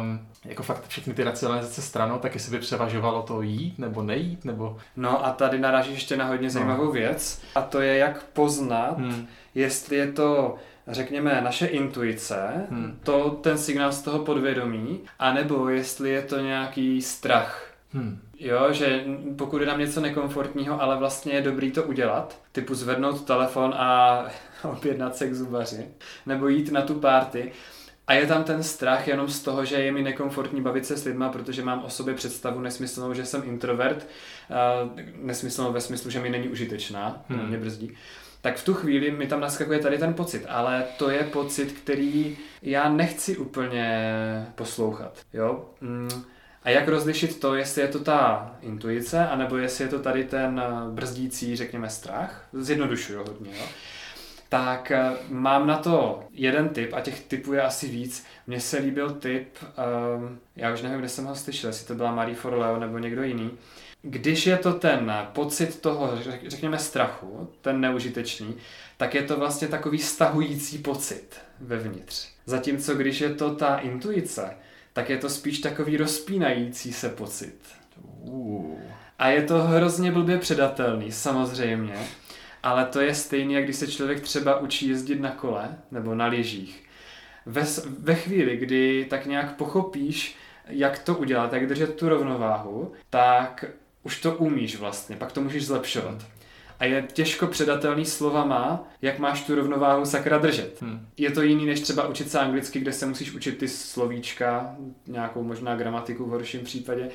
um, 0.00 0.26
jako 0.44 0.62
fakt 0.62 0.88
všechny 0.88 1.14
ty 1.14 1.24
racionalizace 1.24 1.82
stranou, 1.82 2.18
tak 2.18 2.34
jestli 2.34 2.50
by 2.50 2.58
převažovalo 2.58 3.22
to 3.22 3.42
jít 3.42 3.78
nebo 3.78 4.02
nejít, 4.02 4.44
nebo... 4.44 4.76
No 4.96 5.26
a 5.26 5.32
tady 5.32 5.58
narážíš 5.58 5.94
ještě 5.94 6.16
na 6.16 6.24
hodně 6.24 6.46
no. 6.46 6.50
zajímavou 6.50 6.84
no. 6.84 6.92
věc 6.92 7.42
a 7.54 7.60
to 7.60 7.80
je 7.80 7.96
jak 7.96 8.22
poznat, 8.22 8.98
hmm. 8.98 9.26
jestli 9.54 9.96
je 9.96 10.12
to 10.12 10.56
řekněme, 10.88 11.40
naše 11.40 11.66
intuice, 11.66 12.66
hmm. 12.70 12.98
to 13.02 13.30
ten 13.30 13.58
signál 13.58 13.92
z 13.92 14.02
toho 14.02 14.18
podvědomí, 14.18 15.00
anebo 15.18 15.68
jestli 15.68 16.10
je 16.10 16.22
to 16.22 16.40
nějaký 16.40 17.02
strach. 17.02 17.72
Hmm. 17.92 18.20
Jo, 18.42 18.72
že 18.72 19.04
pokud 19.38 19.60
je 19.60 19.66
nám 19.66 19.78
něco 19.78 20.00
nekomfortního, 20.00 20.82
ale 20.82 20.96
vlastně 20.96 21.32
je 21.32 21.42
dobrý 21.42 21.70
to 21.70 21.82
udělat, 21.82 22.40
typu 22.52 22.74
zvednout 22.74 23.24
telefon 23.24 23.74
a 23.76 24.24
objednat 24.62 25.16
se 25.16 25.28
k 25.28 25.34
zubaři, 25.34 25.88
nebo 26.26 26.48
jít 26.48 26.72
na 26.72 26.82
tu 26.82 26.94
párty, 26.94 27.52
a 28.06 28.14
je 28.14 28.26
tam 28.26 28.44
ten 28.44 28.62
strach 28.62 29.08
jenom 29.08 29.28
z 29.28 29.42
toho, 29.42 29.64
že 29.64 29.76
je 29.76 29.92
mi 29.92 30.02
nekomfortní 30.02 30.60
bavit 30.60 30.86
se 30.86 30.96
s 30.96 31.04
lidma, 31.04 31.28
protože 31.28 31.62
mám 31.62 31.84
o 31.84 31.90
sobě 31.90 32.14
představu 32.14 32.60
nesmyslnou, 32.60 33.14
že 33.14 33.26
jsem 33.26 33.42
introvert, 33.44 34.08
nesmyslnou 35.16 35.72
ve 35.72 35.80
smyslu, 35.80 36.10
že 36.10 36.20
mi 36.20 36.30
není 36.30 36.48
užitečná, 36.48 37.24
hmm. 37.28 37.48
mě 37.48 37.58
brzdí. 37.58 37.96
Tak 38.40 38.56
v 38.56 38.64
tu 38.64 38.74
chvíli 38.74 39.10
mi 39.10 39.26
tam 39.26 39.40
naskakuje 39.40 39.78
tady 39.78 39.98
ten 39.98 40.14
pocit, 40.14 40.46
ale 40.48 40.84
to 40.98 41.10
je 41.10 41.24
pocit, 41.24 41.72
který 41.72 42.38
já 42.62 42.88
nechci 42.88 43.36
úplně 43.36 44.46
poslouchat. 44.54 45.18
Jo? 45.32 45.70
Mm 45.80 46.24
a 46.62 46.70
jak 46.70 46.88
rozlišit 46.88 47.40
to, 47.40 47.54
jestli 47.54 47.82
je 47.82 47.88
to 47.88 47.98
ta 47.98 48.50
intuice, 48.62 49.28
anebo 49.28 49.56
jestli 49.56 49.84
je 49.84 49.88
to 49.88 49.98
tady 49.98 50.24
ten 50.24 50.62
eh, 50.64 50.90
brzdící, 50.90 51.56
řekněme, 51.56 51.90
strach? 51.90 52.48
Zjednodušuju 52.52 53.18
hodně, 53.18 53.50
jo? 53.58 53.64
Tak 54.48 54.90
eh, 54.90 55.12
mám 55.28 55.66
na 55.66 55.78
to 55.78 56.22
jeden 56.30 56.68
tip 56.68 56.92
a 56.92 57.00
těch 57.00 57.20
typů 57.20 57.52
je 57.52 57.62
asi 57.62 57.88
víc. 57.88 58.24
Mně 58.46 58.60
se 58.60 58.78
líbil 58.78 59.10
tip, 59.10 59.48
um, 60.18 60.38
já 60.56 60.72
už 60.72 60.82
nevím, 60.82 60.98
kde 60.98 61.08
jsem 61.08 61.24
ho 61.24 61.34
slyšel, 61.34 61.70
jestli 61.70 61.86
to 61.86 61.94
byla 61.94 62.14
Marie 62.14 62.36
Forleo 62.36 62.78
nebo 62.78 62.98
někdo 62.98 63.22
jiný. 63.22 63.50
Když 64.02 64.46
je 64.46 64.56
to 64.56 64.72
ten 64.72 65.12
pocit 65.32 65.80
toho, 65.80 66.18
řekněme, 66.46 66.78
strachu, 66.78 67.50
ten 67.60 67.80
neužitečný, 67.80 68.56
tak 68.96 69.14
je 69.14 69.22
to 69.22 69.36
vlastně 69.36 69.68
takový 69.68 69.98
stahující 69.98 70.78
pocit 70.78 71.40
vevnitř. 71.60 72.28
Zatímco 72.46 72.94
když 72.94 73.20
je 73.20 73.34
to 73.34 73.54
ta 73.54 73.76
intuice, 73.76 74.56
tak 74.92 75.10
je 75.10 75.18
to 75.18 75.28
spíš 75.28 75.58
takový 75.58 75.96
rozpínající 75.96 76.92
se 76.92 77.08
pocit. 77.08 77.58
A 79.18 79.28
je 79.28 79.42
to 79.42 79.62
hrozně 79.62 80.12
blbě 80.12 80.38
předatelný, 80.38 81.12
samozřejmě, 81.12 81.94
ale 82.62 82.84
to 82.84 83.00
je 83.00 83.14
stejné, 83.14 83.52
jak 83.52 83.64
když 83.64 83.76
se 83.76 83.86
člověk 83.86 84.20
třeba 84.20 84.58
učí 84.58 84.88
jezdit 84.88 85.20
na 85.20 85.30
kole 85.30 85.78
nebo 85.90 86.14
na 86.14 86.26
lyžích. 86.26 86.84
Ve, 87.46 87.64
ve 87.98 88.14
chvíli, 88.14 88.56
kdy 88.56 89.06
tak 89.10 89.26
nějak 89.26 89.56
pochopíš, 89.56 90.36
jak 90.68 90.98
to 90.98 91.14
udělat, 91.14 91.52
jak 91.52 91.66
držet 91.66 91.96
tu 91.96 92.08
rovnováhu, 92.08 92.92
tak 93.10 93.64
už 94.02 94.20
to 94.20 94.34
umíš 94.34 94.76
vlastně, 94.76 95.16
pak 95.16 95.32
to 95.32 95.40
můžeš 95.40 95.66
zlepšovat 95.66 96.24
a 96.80 96.84
je 96.84 97.08
těžko 97.12 97.46
předatelný 97.46 98.04
slovama, 98.04 98.88
jak 99.02 99.18
máš 99.18 99.42
tu 99.42 99.54
rovnováhu 99.54 100.04
sakra 100.04 100.38
držet. 100.38 100.82
Hmm. 100.82 101.06
Je 101.16 101.30
to 101.30 101.42
jiný, 101.42 101.66
než 101.66 101.80
třeba 101.80 102.08
učit 102.08 102.30
se 102.30 102.38
anglicky, 102.38 102.80
kde 102.80 102.92
se 102.92 103.06
musíš 103.06 103.32
učit 103.32 103.58
ty 103.58 103.68
slovíčka, 103.68 104.76
nějakou 105.06 105.42
možná 105.42 105.76
gramatiku 105.76 106.24
v 106.24 106.28
horším 106.28 106.60
případě. 106.60 107.08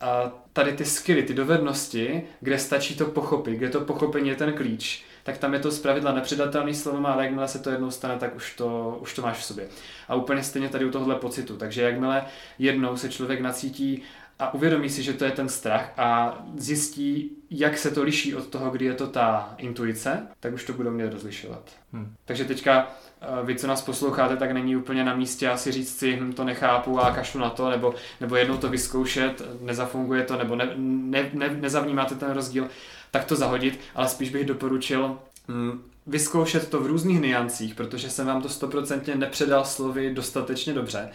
A 0.00 0.32
tady 0.52 0.72
ty 0.72 0.84
skilly, 0.84 1.22
ty 1.22 1.34
dovednosti, 1.34 2.22
kde 2.40 2.58
stačí 2.58 2.96
to 2.96 3.04
pochopit, 3.04 3.56
kde 3.56 3.68
to 3.68 3.80
pochopení 3.80 4.28
je 4.28 4.34
ten 4.34 4.52
klíč, 4.52 5.04
tak 5.22 5.38
tam 5.38 5.54
je 5.54 5.60
to 5.60 5.70
zpravidla 5.70 6.12
nepředatelný 6.12 6.74
slovama, 6.74 7.12
ale 7.12 7.24
jakmile 7.24 7.48
se 7.48 7.58
to 7.58 7.70
jednou 7.70 7.90
stane, 7.90 8.16
tak 8.16 8.36
už 8.36 8.54
to, 8.56 8.98
už 9.00 9.14
to 9.14 9.22
máš 9.22 9.36
v 9.36 9.44
sobě. 9.44 9.68
A 10.08 10.14
úplně 10.14 10.42
stejně 10.42 10.68
tady 10.68 10.84
u 10.84 10.90
tohohle 10.90 11.14
pocitu. 11.14 11.56
Takže 11.56 11.82
jakmile 11.82 12.24
jednou 12.58 12.96
se 12.96 13.08
člověk 13.08 13.40
nacítí 13.40 14.02
a 14.38 14.54
uvědomí 14.54 14.90
si, 14.90 15.02
že 15.02 15.12
to 15.12 15.24
je 15.24 15.30
ten 15.30 15.48
strach 15.48 15.92
a 15.96 16.38
zjistí, 16.56 17.30
jak 17.50 17.78
se 17.78 17.90
to 17.90 18.02
liší 18.02 18.34
od 18.34 18.46
toho, 18.46 18.70
kdy 18.70 18.84
je 18.84 18.94
to 18.94 19.06
ta 19.06 19.54
intuice, 19.58 20.26
tak 20.40 20.54
už 20.54 20.64
to 20.64 20.72
budou 20.72 20.90
mět 20.90 21.12
rozlišovat. 21.12 21.70
Hmm. 21.92 22.14
Takže 22.24 22.44
teďka 22.44 22.88
eh, 23.20 23.26
vy, 23.44 23.56
co 23.56 23.66
nás 23.66 23.82
posloucháte, 23.82 24.36
tak 24.36 24.52
není 24.52 24.76
úplně 24.76 25.04
na 25.04 25.14
místě 25.14 25.48
asi 25.48 25.72
říct 25.72 25.98
si, 25.98 26.16
hm, 26.16 26.32
to 26.32 26.44
nechápu 26.44 27.00
a 27.00 27.10
kašlu 27.10 27.40
na 27.40 27.50
to, 27.50 27.70
nebo, 27.70 27.94
nebo 28.20 28.36
jednou 28.36 28.56
to 28.56 28.68
vyzkoušet, 28.68 29.42
nezafunguje 29.60 30.22
to, 30.22 30.36
nebo 30.36 30.56
ne, 30.56 30.70
ne, 30.76 31.30
ne, 31.32 31.48
nezavnímáte 31.60 32.14
ten 32.14 32.30
rozdíl, 32.30 32.68
tak 33.10 33.24
to 33.24 33.36
zahodit, 33.36 33.80
ale 33.94 34.08
spíš 34.08 34.30
bych 34.30 34.46
doporučil 34.46 35.18
hm, 35.48 35.82
vyzkoušet 36.06 36.70
to 36.70 36.80
v 36.80 36.86
různých 36.86 37.20
niancích, 37.20 37.74
protože 37.74 38.10
jsem 38.10 38.26
vám 38.26 38.42
to 38.42 38.48
stoprocentně 38.48 39.14
nepředal 39.14 39.64
slovy 39.64 40.14
dostatečně 40.14 40.72
dobře 40.72 41.10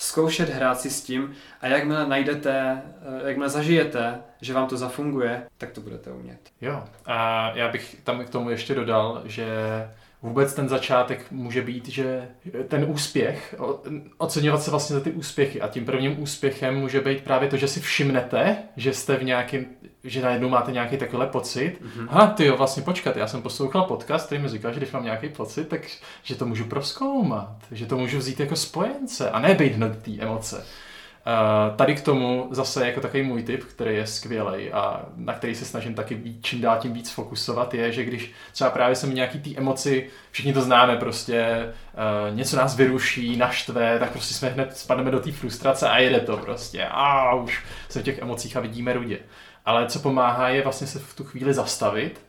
zkoušet 0.00 0.48
hrát 0.48 0.80
si 0.80 0.90
s 0.90 1.02
tím 1.02 1.32
a 1.60 1.66
jakmile 1.66 2.08
najdete, 2.08 2.82
eh, 2.82 3.28
jakmile 3.28 3.48
zažijete, 3.48 4.20
že 4.40 4.54
vám 4.54 4.68
to 4.68 4.76
zafunguje, 4.76 5.42
tak 5.58 5.70
to 5.70 5.80
budete 5.80 6.10
umět. 6.10 6.40
Jo, 6.60 6.84
a 7.06 7.50
já 7.54 7.68
bych 7.68 7.96
tam 8.04 8.24
k 8.24 8.30
tomu 8.30 8.50
ještě 8.50 8.74
dodal, 8.74 9.22
že 9.24 9.46
vůbec 10.22 10.54
ten 10.54 10.68
začátek 10.68 11.26
může 11.30 11.62
být, 11.62 11.88
že 11.88 12.28
ten 12.68 12.84
úspěch, 12.88 13.54
oceňovat 14.18 14.62
se 14.62 14.70
vlastně 14.70 14.96
za 14.96 15.02
ty 15.02 15.10
úspěchy 15.10 15.60
a 15.60 15.68
tím 15.68 15.84
prvním 15.84 16.22
úspěchem 16.22 16.74
může 16.74 17.00
být 17.00 17.24
právě 17.24 17.48
to, 17.48 17.56
že 17.56 17.68
si 17.68 17.80
všimnete, 17.80 18.56
že 18.76 18.92
jste 18.92 19.16
v 19.16 19.24
nějakém, 19.24 19.66
že 20.04 20.22
najednou 20.22 20.48
máte 20.48 20.72
nějaký 20.72 20.96
takovýhle 20.96 21.26
pocit. 21.26 21.78
Mm-hmm. 21.82 22.08
Ha, 22.10 22.26
ty 22.26 22.44
jo, 22.44 22.56
vlastně 22.56 22.82
počkat, 22.82 23.16
já 23.16 23.26
jsem 23.26 23.42
poslouchal 23.42 23.82
podcast, 23.82 24.26
který 24.26 24.42
mi 24.42 24.48
říkal, 24.48 24.72
že 24.72 24.80
když 24.80 24.92
mám 24.92 25.04
nějaký 25.04 25.28
pocit, 25.28 25.68
tak 25.68 25.80
že 26.22 26.34
to 26.34 26.46
můžu 26.46 26.64
proskoumat, 26.64 27.56
že 27.70 27.86
to 27.86 27.96
můžu 27.96 28.18
vzít 28.18 28.40
jako 28.40 28.56
spojence 28.56 29.30
a 29.30 29.38
ne 29.38 29.54
být 29.54 29.72
hned 29.72 30.02
té 30.02 30.10
emoce. 30.18 30.66
Uh, 31.26 31.76
tady 31.76 31.94
k 31.94 32.00
tomu 32.00 32.48
zase 32.50 32.86
jako 32.86 33.00
takový 33.00 33.22
můj 33.22 33.42
tip, 33.42 33.64
který 33.64 33.96
je 33.96 34.06
skvělý 34.06 34.72
a 34.72 35.02
na 35.16 35.34
který 35.34 35.54
se 35.54 35.64
snažím 35.64 35.94
taky 35.94 36.36
čím 36.42 36.60
dál 36.60 36.78
tím 36.80 36.92
víc 36.92 37.10
fokusovat, 37.10 37.74
je, 37.74 37.92
že 37.92 38.04
když 38.04 38.32
třeba 38.52 38.70
právě 38.70 38.96
se 38.96 39.06
mi 39.06 39.14
nějaký 39.14 39.40
ty 39.40 39.56
emoci, 39.56 40.08
všichni 40.30 40.52
to 40.52 40.62
známe 40.62 40.96
prostě, 40.96 41.68
uh, 42.30 42.36
něco 42.36 42.56
nás 42.56 42.76
vyruší, 42.76 43.36
naštve, 43.36 43.98
tak 43.98 44.10
prostě 44.10 44.34
jsme 44.34 44.48
hned 44.48 44.76
spadneme 44.76 45.10
do 45.10 45.20
té 45.20 45.32
frustrace 45.32 45.88
a 45.88 45.98
jede 45.98 46.20
to 46.20 46.36
prostě. 46.36 46.86
A 46.90 47.34
už 47.34 47.64
se 47.88 48.00
v 48.00 48.02
těch 48.02 48.18
emocích 48.18 48.56
a 48.56 48.60
vidíme 48.60 48.92
rudě. 48.92 49.18
Ale 49.64 49.86
co 49.86 49.98
pomáhá 49.98 50.48
je 50.48 50.62
vlastně 50.62 50.86
se 50.86 50.98
v 50.98 51.14
tu 51.14 51.24
chvíli 51.24 51.54
zastavit, 51.54 52.20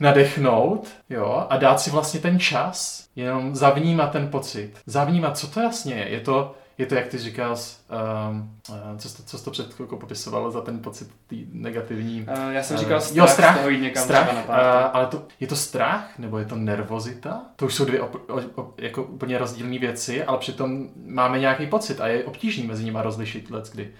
nadechnout 0.00 0.88
jo, 1.10 1.46
a 1.50 1.56
dát 1.56 1.80
si 1.80 1.90
vlastně 1.90 2.20
ten 2.20 2.38
čas, 2.38 3.06
jenom 3.16 3.54
zavnímat 3.54 4.12
ten 4.12 4.28
pocit. 4.28 4.72
Zavnímat, 4.86 5.38
co 5.38 5.46
to 5.46 5.60
jasně 5.60 5.94
je. 5.94 6.08
Je 6.08 6.20
to, 6.20 6.54
je 6.78 6.86
to, 6.86 6.94
jak 6.94 7.06
ty 7.06 7.18
říkal, 7.18 7.56
um, 8.30 8.50
co, 8.98 9.08
jsi 9.08 9.16
to, 9.16 9.22
co 9.22 9.38
jsi 9.38 9.44
to 9.44 9.50
před 9.50 9.74
chvilkou 9.74 9.96
popisoval 9.96 10.50
za 10.50 10.60
ten 10.60 10.78
pocit 10.78 11.08
tý 11.26 11.46
negativní... 11.52 12.22
Uh, 12.22 12.52
já 12.52 12.62
jsem 12.62 12.76
říkal 12.76 12.98
uh, 12.98 13.04
strach, 13.04 13.16
jo, 13.16 13.26
strach, 13.26 13.56
toho 13.56 13.68
jít 13.68 13.80
někam 13.80 14.04
strach, 14.04 14.34
na 14.34 14.42
uh, 14.42 14.96
ale 14.96 15.06
to, 15.06 15.22
je 15.40 15.46
to 15.46 15.56
strach, 15.56 16.18
nebo 16.18 16.38
je 16.38 16.44
to 16.44 16.56
nervozita? 16.56 17.42
To 17.56 17.66
už 17.66 17.74
jsou 17.74 17.84
dvě 17.84 18.00
op, 18.00 18.14
op, 18.14 18.58
op, 18.58 18.80
jako 18.80 19.02
úplně 19.02 19.38
rozdílné 19.38 19.78
věci, 19.78 20.24
ale 20.24 20.38
přitom 20.38 20.88
máme 21.06 21.38
nějaký 21.38 21.66
pocit 21.66 22.00
a 22.00 22.06
je 22.06 22.24
obtížný 22.24 22.66
mezi 22.66 22.84
nimi 22.84 22.98
rozlišit 23.02 23.50
let 23.50 23.70
kdy. 23.72 23.90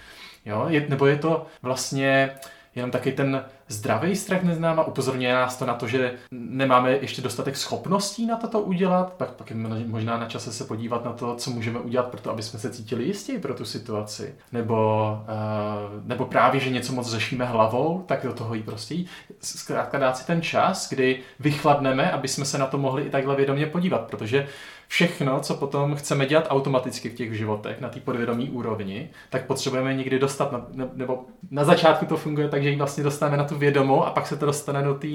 Jo? 0.44 0.66
Je, 0.68 0.86
nebo 0.88 1.06
je 1.06 1.16
to 1.16 1.46
vlastně 1.62 2.30
jenom 2.76 2.90
taky 2.90 3.12
ten 3.12 3.44
zdravý 3.68 4.16
strach 4.16 4.42
neznáma, 4.42 4.84
upozorňuje 4.84 5.34
nás 5.34 5.56
to 5.56 5.66
na 5.66 5.74
to, 5.74 5.88
že 5.88 6.14
nemáme 6.30 6.90
ještě 6.90 7.22
dostatek 7.22 7.56
schopností 7.56 8.26
na 8.26 8.36
toto 8.36 8.60
udělat, 8.60 9.12
pak, 9.12 9.30
pak 9.30 9.50
je 9.50 9.56
možná 9.86 10.18
na 10.18 10.26
čase 10.26 10.52
se 10.52 10.64
podívat 10.64 11.04
na 11.04 11.12
to, 11.12 11.36
co 11.36 11.50
můžeme 11.50 11.78
udělat 11.78 12.08
pro 12.08 12.20
to, 12.20 12.30
aby 12.30 12.42
jsme 12.42 12.58
se 12.58 12.70
cítili 12.70 13.04
jistí 13.04 13.38
pro 13.38 13.54
tu 13.54 13.64
situaci. 13.64 14.34
Nebo, 14.52 15.08
uh, 15.22 16.06
nebo 16.08 16.24
právě, 16.24 16.60
že 16.60 16.70
něco 16.70 16.92
moc 16.92 17.10
řešíme 17.10 17.44
hlavou, 17.44 18.04
tak 18.06 18.22
do 18.22 18.32
toho 18.32 18.54
jí 18.54 18.62
prostě. 18.62 18.94
Zkrátka 19.40 19.98
dát 19.98 20.16
si 20.16 20.26
ten 20.26 20.42
čas, 20.42 20.90
kdy 20.90 21.20
vychladneme, 21.40 22.12
aby 22.12 22.28
jsme 22.28 22.44
se 22.44 22.58
na 22.58 22.66
to 22.66 22.78
mohli 22.78 23.02
i 23.02 23.10
takhle 23.10 23.36
vědomě 23.36 23.66
podívat, 23.66 24.00
protože 24.00 24.48
všechno, 24.88 25.40
co 25.40 25.54
potom 25.54 25.94
chceme 25.94 26.26
dělat 26.26 26.46
automaticky 26.50 27.08
v 27.08 27.14
těch 27.14 27.36
životech, 27.36 27.80
na 27.80 27.88
té 27.88 28.00
podvědomí 28.00 28.50
úrovni, 28.50 29.10
tak 29.30 29.46
potřebujeme 29.46 29.94
někdy 29.94 30.18
dostat, 30.18 30.52
na, 30.52 30.88
nebo 30.94 31.26
na 31.50 31.64
začátku 31.64 32.06
to 32.06 32.16
funguje 32.16 32.48
tak, 32.48 32.62
že 32.62 32.70
ji 32.70 32.76
vlastně 32.76 33.04
dostaneme 33.04 33.36
na 33.36 33.44
tu 33.44 33.56
vědomou 33.56 34.04
a 34.04 34.10
pak 34.10 34.26
se 34.26 34.36
to 34.36 34.46
dostane 34.46 34.82
do 34.82 34.94
té 34.94 35.08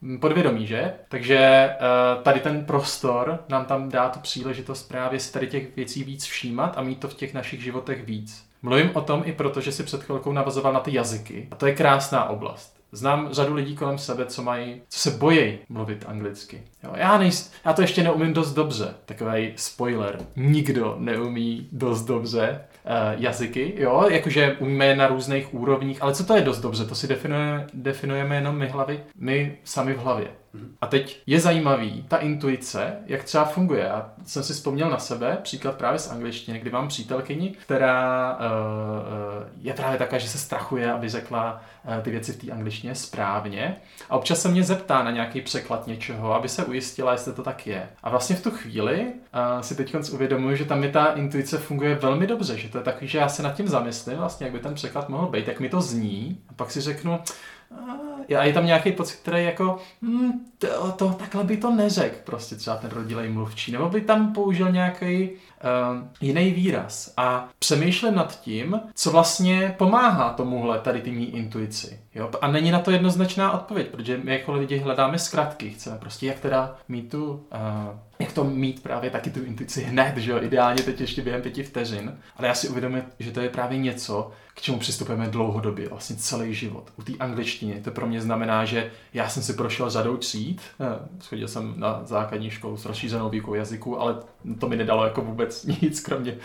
mm, 0.00 0.20
podvědomí, 0.20 0.66
že? 0.66 0.92
Takže 1.08 1.38
eh, 1.38 1.78
tady 2.22 2.40
ten 2.40 2.64
prostor 2.64 3.38
nám 3.48 3.64
tam 3.64 3.88
dá 3.88 4.08
tu 4.08 4.18
příležitost 4.18 4.88
právě 4.88 5.20
si 5.20 5.32
tady 5.32 5.46
těch 5.46 5.76
věcí 5.76 6.04
víc 6.04 6.24
všímat 6.24 6.78
a 6.78 6.82
mít 6.82 7.00
to 7.00 7.08
v 7.08 7.14
těch 7.14 7.34
našich 7.34 7.62
životech 7.62 8.04
víc. 8.04 8.46
Mluvím 8.62 8.90
o 8.94 9.00
tom 9.00 9.22
i 9.26 9.32
proto, 9.32 9.60
že 9.60 9.72
si 9.72 9.82
před 9.82 10.02
chvilkou 10.02 10.32
navazoval 10.32 10.72
na 10.72 10.80
ty 10.80 10.94
jazyky. 10.94 11.48
A 11.50 11.56
to 11.56 11.66
je 11.66 11.74
krásná 11.74 12.28
oblast. 12.28 12.73
Znám 12.94 13.28
řadu 13.32 13.54
lidí 13.54 13.76
kolem 13.76 13.98
sebe, 13.98 14.26
co 14.26 14.42
mají, 14.42 14.82
co 14.88 14.98
se 14.98 15.10
bojí 15.10 15.58
mluvit 15.68 16.04
anglicky. 16.08 16.62
Jo, 16.84 16.92
já, 16.96 17.18
nejs, 17.18 17.52
já 17.64 17.72
to 17.72 17.82
ještě 17.82 18.02
neumím 18.02 18.32
dost 18.32 18.52
dobře. 18.52 18.94
Takový 19.04 19.52
spoiler. 19.56 20.18
Nikdo 20.36 20.96
neumí 20.98 21.68
dost 21.72 22.02
dobře 22.02 22.60
uh, 22.84 23.22
jazyky, 23.22 23.74
jo, 23.76 24.06
jakože 24.10 24.56
umíme 24.58 24.86
je 24.86 24.96
na 24.96 25.06
různých 25.06 25.54
úrovních, 25.54 26.02
ale 26.02 26.14
co 26.14 26.24
to 26.24 26.36
je 26.36 26.42
dost 26.42 26.60
dobře, 26.60 26.84
to 26.84 26.94
si 26.94 27.08
definuje, 27.08 27.66
definujeme 27.74 28.34
jenom 28.36 28.56
my 28.56 28.68
hlavy, 28.68 29.00
my 29.16 29.58
sami 29.64 29.92
v 29.92 29.98
hlavě. 29.98 30.26
Mhm. 30.54 30.76
A 30.80 30.86
teď 30.86 31.22
je 31.26 31.40
zajímavý 31.40 32.04
ta 32.08 32.16
intuice, 32.16 32.96
jak 33.06 33.24
třeba 33.24 33.44
funguje. 33.44 33.84
Já 33.84 34.10
jsem 34.26 34.42
si 34.42 34.52
vzpomněl 34.52 34.90
na 34.90 34.98
sebe, 34.98 35.38
příklad 35.42 35.76
právě 35.76 35.98
z 35.98 36.10
angličtiny, 36.10 36.58
kdy 36.58 36.70
mám 36.70 36.88
přítelkyni, 36.88 37.50
která 37.50 38.32
uh, 38.36 38.42
je 39.60 39.74
právě 39.74 39.98
taková, 39.98 40.18
že 40.18 40.28
se 40.28 40.38
strachuje, 40.38 40.92
aby 40.92 41.08
řekla 41.08 41.62
uh, 41.84 42.02
ty 42.02 42.10
věci 42.10 42.32
v 42.32 42.36
té 42.36 42.52
angličtině 42.52 42.94
správně. 42.94 43.76
A 44.10 44.16
občas 44.16 44.42
se 44.42 44.48
mě 44.48 44.62
zeptá 44.62 45.02
na 45.02 45.10
nějaký 45.10 45.40
překlad 45.40 45.86
něčeho, 45.86 46.34
aby 46.34 46.48
se 46.48 46.64
ujistila, 46.64 47.12
jestli 47.12 47.32
to 47.32 47.42
tak 47.42 47.66
je. 47.66 47.88
A 48.02 48.10
vlastně 48.10 48.36
v 48.36 48.42
tu 48.42 48.50
chvíli 48.50 49.06
uh, 49.06 49.60
si 49.60 49.74
teď 49.74 49.94
uvědomuji, 50.12 50.56
že 50.56 50.64
tam 50.64 50.80
mi 50.80 50.92
ta 50.92 51.06
intuice 51.06 51.58
funguje 51.58 51.94
velmi 51.94 52.26
dobře, 52.26 52.58
že 52.58 52.68
to 52.68 52.78
je 52.78 52.84
takový, 52.84 53.08
že 53.08 53.18
já 53.18 53.28
se 53.28 53.42
nad 53.42 53.54
tím 53.54 53.68
zamyslím, 53.68 54.18
vlastně, 54.18 54.46
jak 54.46 54.52
by 54.52 54.60
ten 54.60 54.74
překlad 54.74 55.08
mohl 55.08 55.26
být, 55.26 55.48
jak 55.48 55.60
mi 55.60 55.68
to 55.68 55.80
zní, 55.80 56.38
a 56.48 56.52
pak 56.52 56.70
si 56.70 56.80
řeknu, 56.80 57.20
a 58.38 58.44
je 58.44 58.52
tam 58.52 58.66
nějaký 58.66 58.92
pocit, 58.92 59.16
který 59.22 59.44
jako, 59.44 59.78
hm, 60.02 60.30
to, 60.58 60.92
to, 60.92 61.08
takhle 61.08 61.44
by 61.44 61.56
to 61.56 61.70
neřekl, 61.70 62.16
prostě 62.24 62.56
třeba 62.56 62.76
ten 62.76 62.90
rodilej 62.90 63.28
mluvčí, 63.28 63.72
nebo 63.72 63.88
by 63.88 64.00
tam 64.00 64.32
použil 64.32 64.72
nějaký 64.72 65.30
uh, 65.30 65.38
jiný 66.20 66.50
výraz. 66.50 67.12
A 67.16 67.48
přemýšlím 67.58 68.14
nad 68.14 68.40
tím, 68.40 68.80
co 68.94 69.10
vlastně 69.10 69.74
pomáhá 69.78 70.32
tomuhle 70.32 70.78
tady 70.78 71.00
ty 71.00 71.10
mý 71.10 71.26
intuici. 71.36 72.00
Jo? 72.14 72.30
A 72.40 72.48
není 72.48 72.70
na 72.70 72.78
to 72.78 72.90
jednoznačná 72.90 73.52
odpověď, 73.52 73.88
protože 73.88 74.20
my 74.24 74.32
jako 74.32 74.52
lidi 74.52 74.78
hledáme 74.78 75.18
zkratky, 75.18 75.70
chceme 75.70 75.98
prostě 75.98 76.26
jak 76.26 76.40
teda 76.40 76.76
mít 76.88 77.10
tu, 77.10 77.32
uh, 77.32 77.98
jak 78.18 78.32
to 78.32 78.44
mít 78.44 78.82
právě 78.82 79.10
taky 79.10 79.30
tu 79.30 79.44
intuici 79.44 79.82
hned, 79.82 80.16
že 80.16 80.30
jo, 80.30 80.42
ideálně 80.42 80.82
teď 80.82 81.00
ještě 81.00 81.22
během 81.22 81.42
pěti 81.42 81.62
vteřin, 81.62 82.18
ale 82.36 82.48
já 82.48 82.54
si 82.54 82.68
uvědomuji, 82.68 83.02
že 83.18 83.30
to 83.30 83.40
je 83.40 83.48
právě 83.48 83.78
něco, 83.78 84.30
k 84.54 84.60
čemu 84.60 84.78
přistupujeme 84.78 85.28
dlouhodobě, 85.28 85.88
vlastně 85.88 86.16
celý 86.16 86.54
život. 86.54 86.90
U 86.96 87.02
té 87.02 87.12
angličtiny 87.20 87.80
to 87.82 87.90
pro 87.90 88.06
mě 88.06 88.13
znamená, 88.20 88.64
že 88.64 88.90
já 89.14 89.28
jsem 89.28 89.42
si 89.42 89.52
prošel 89.52 89.90
řadou 89.90 90.16
tříd, 90.16 90.62
eh, 90.80 90.84
schodil 91.20 91.48
jsem 91.48 91.74
na 91.76 92.00
základní 92.04 92.50
školu 92.50 92.76
s 92.76 92.84
rozšířenou 92.84 93.28
výukou 93.28 93.54
jazyku, 93.54 94.00
ale 94.00 94.16
to 94.58 94.68
mi 94.68 94.76
nedalo 94.76 95.04
jako 95.04 95.20
vůbec 95.20 95.64
nic, 95.82 96.00
kromě, 96.00 96.36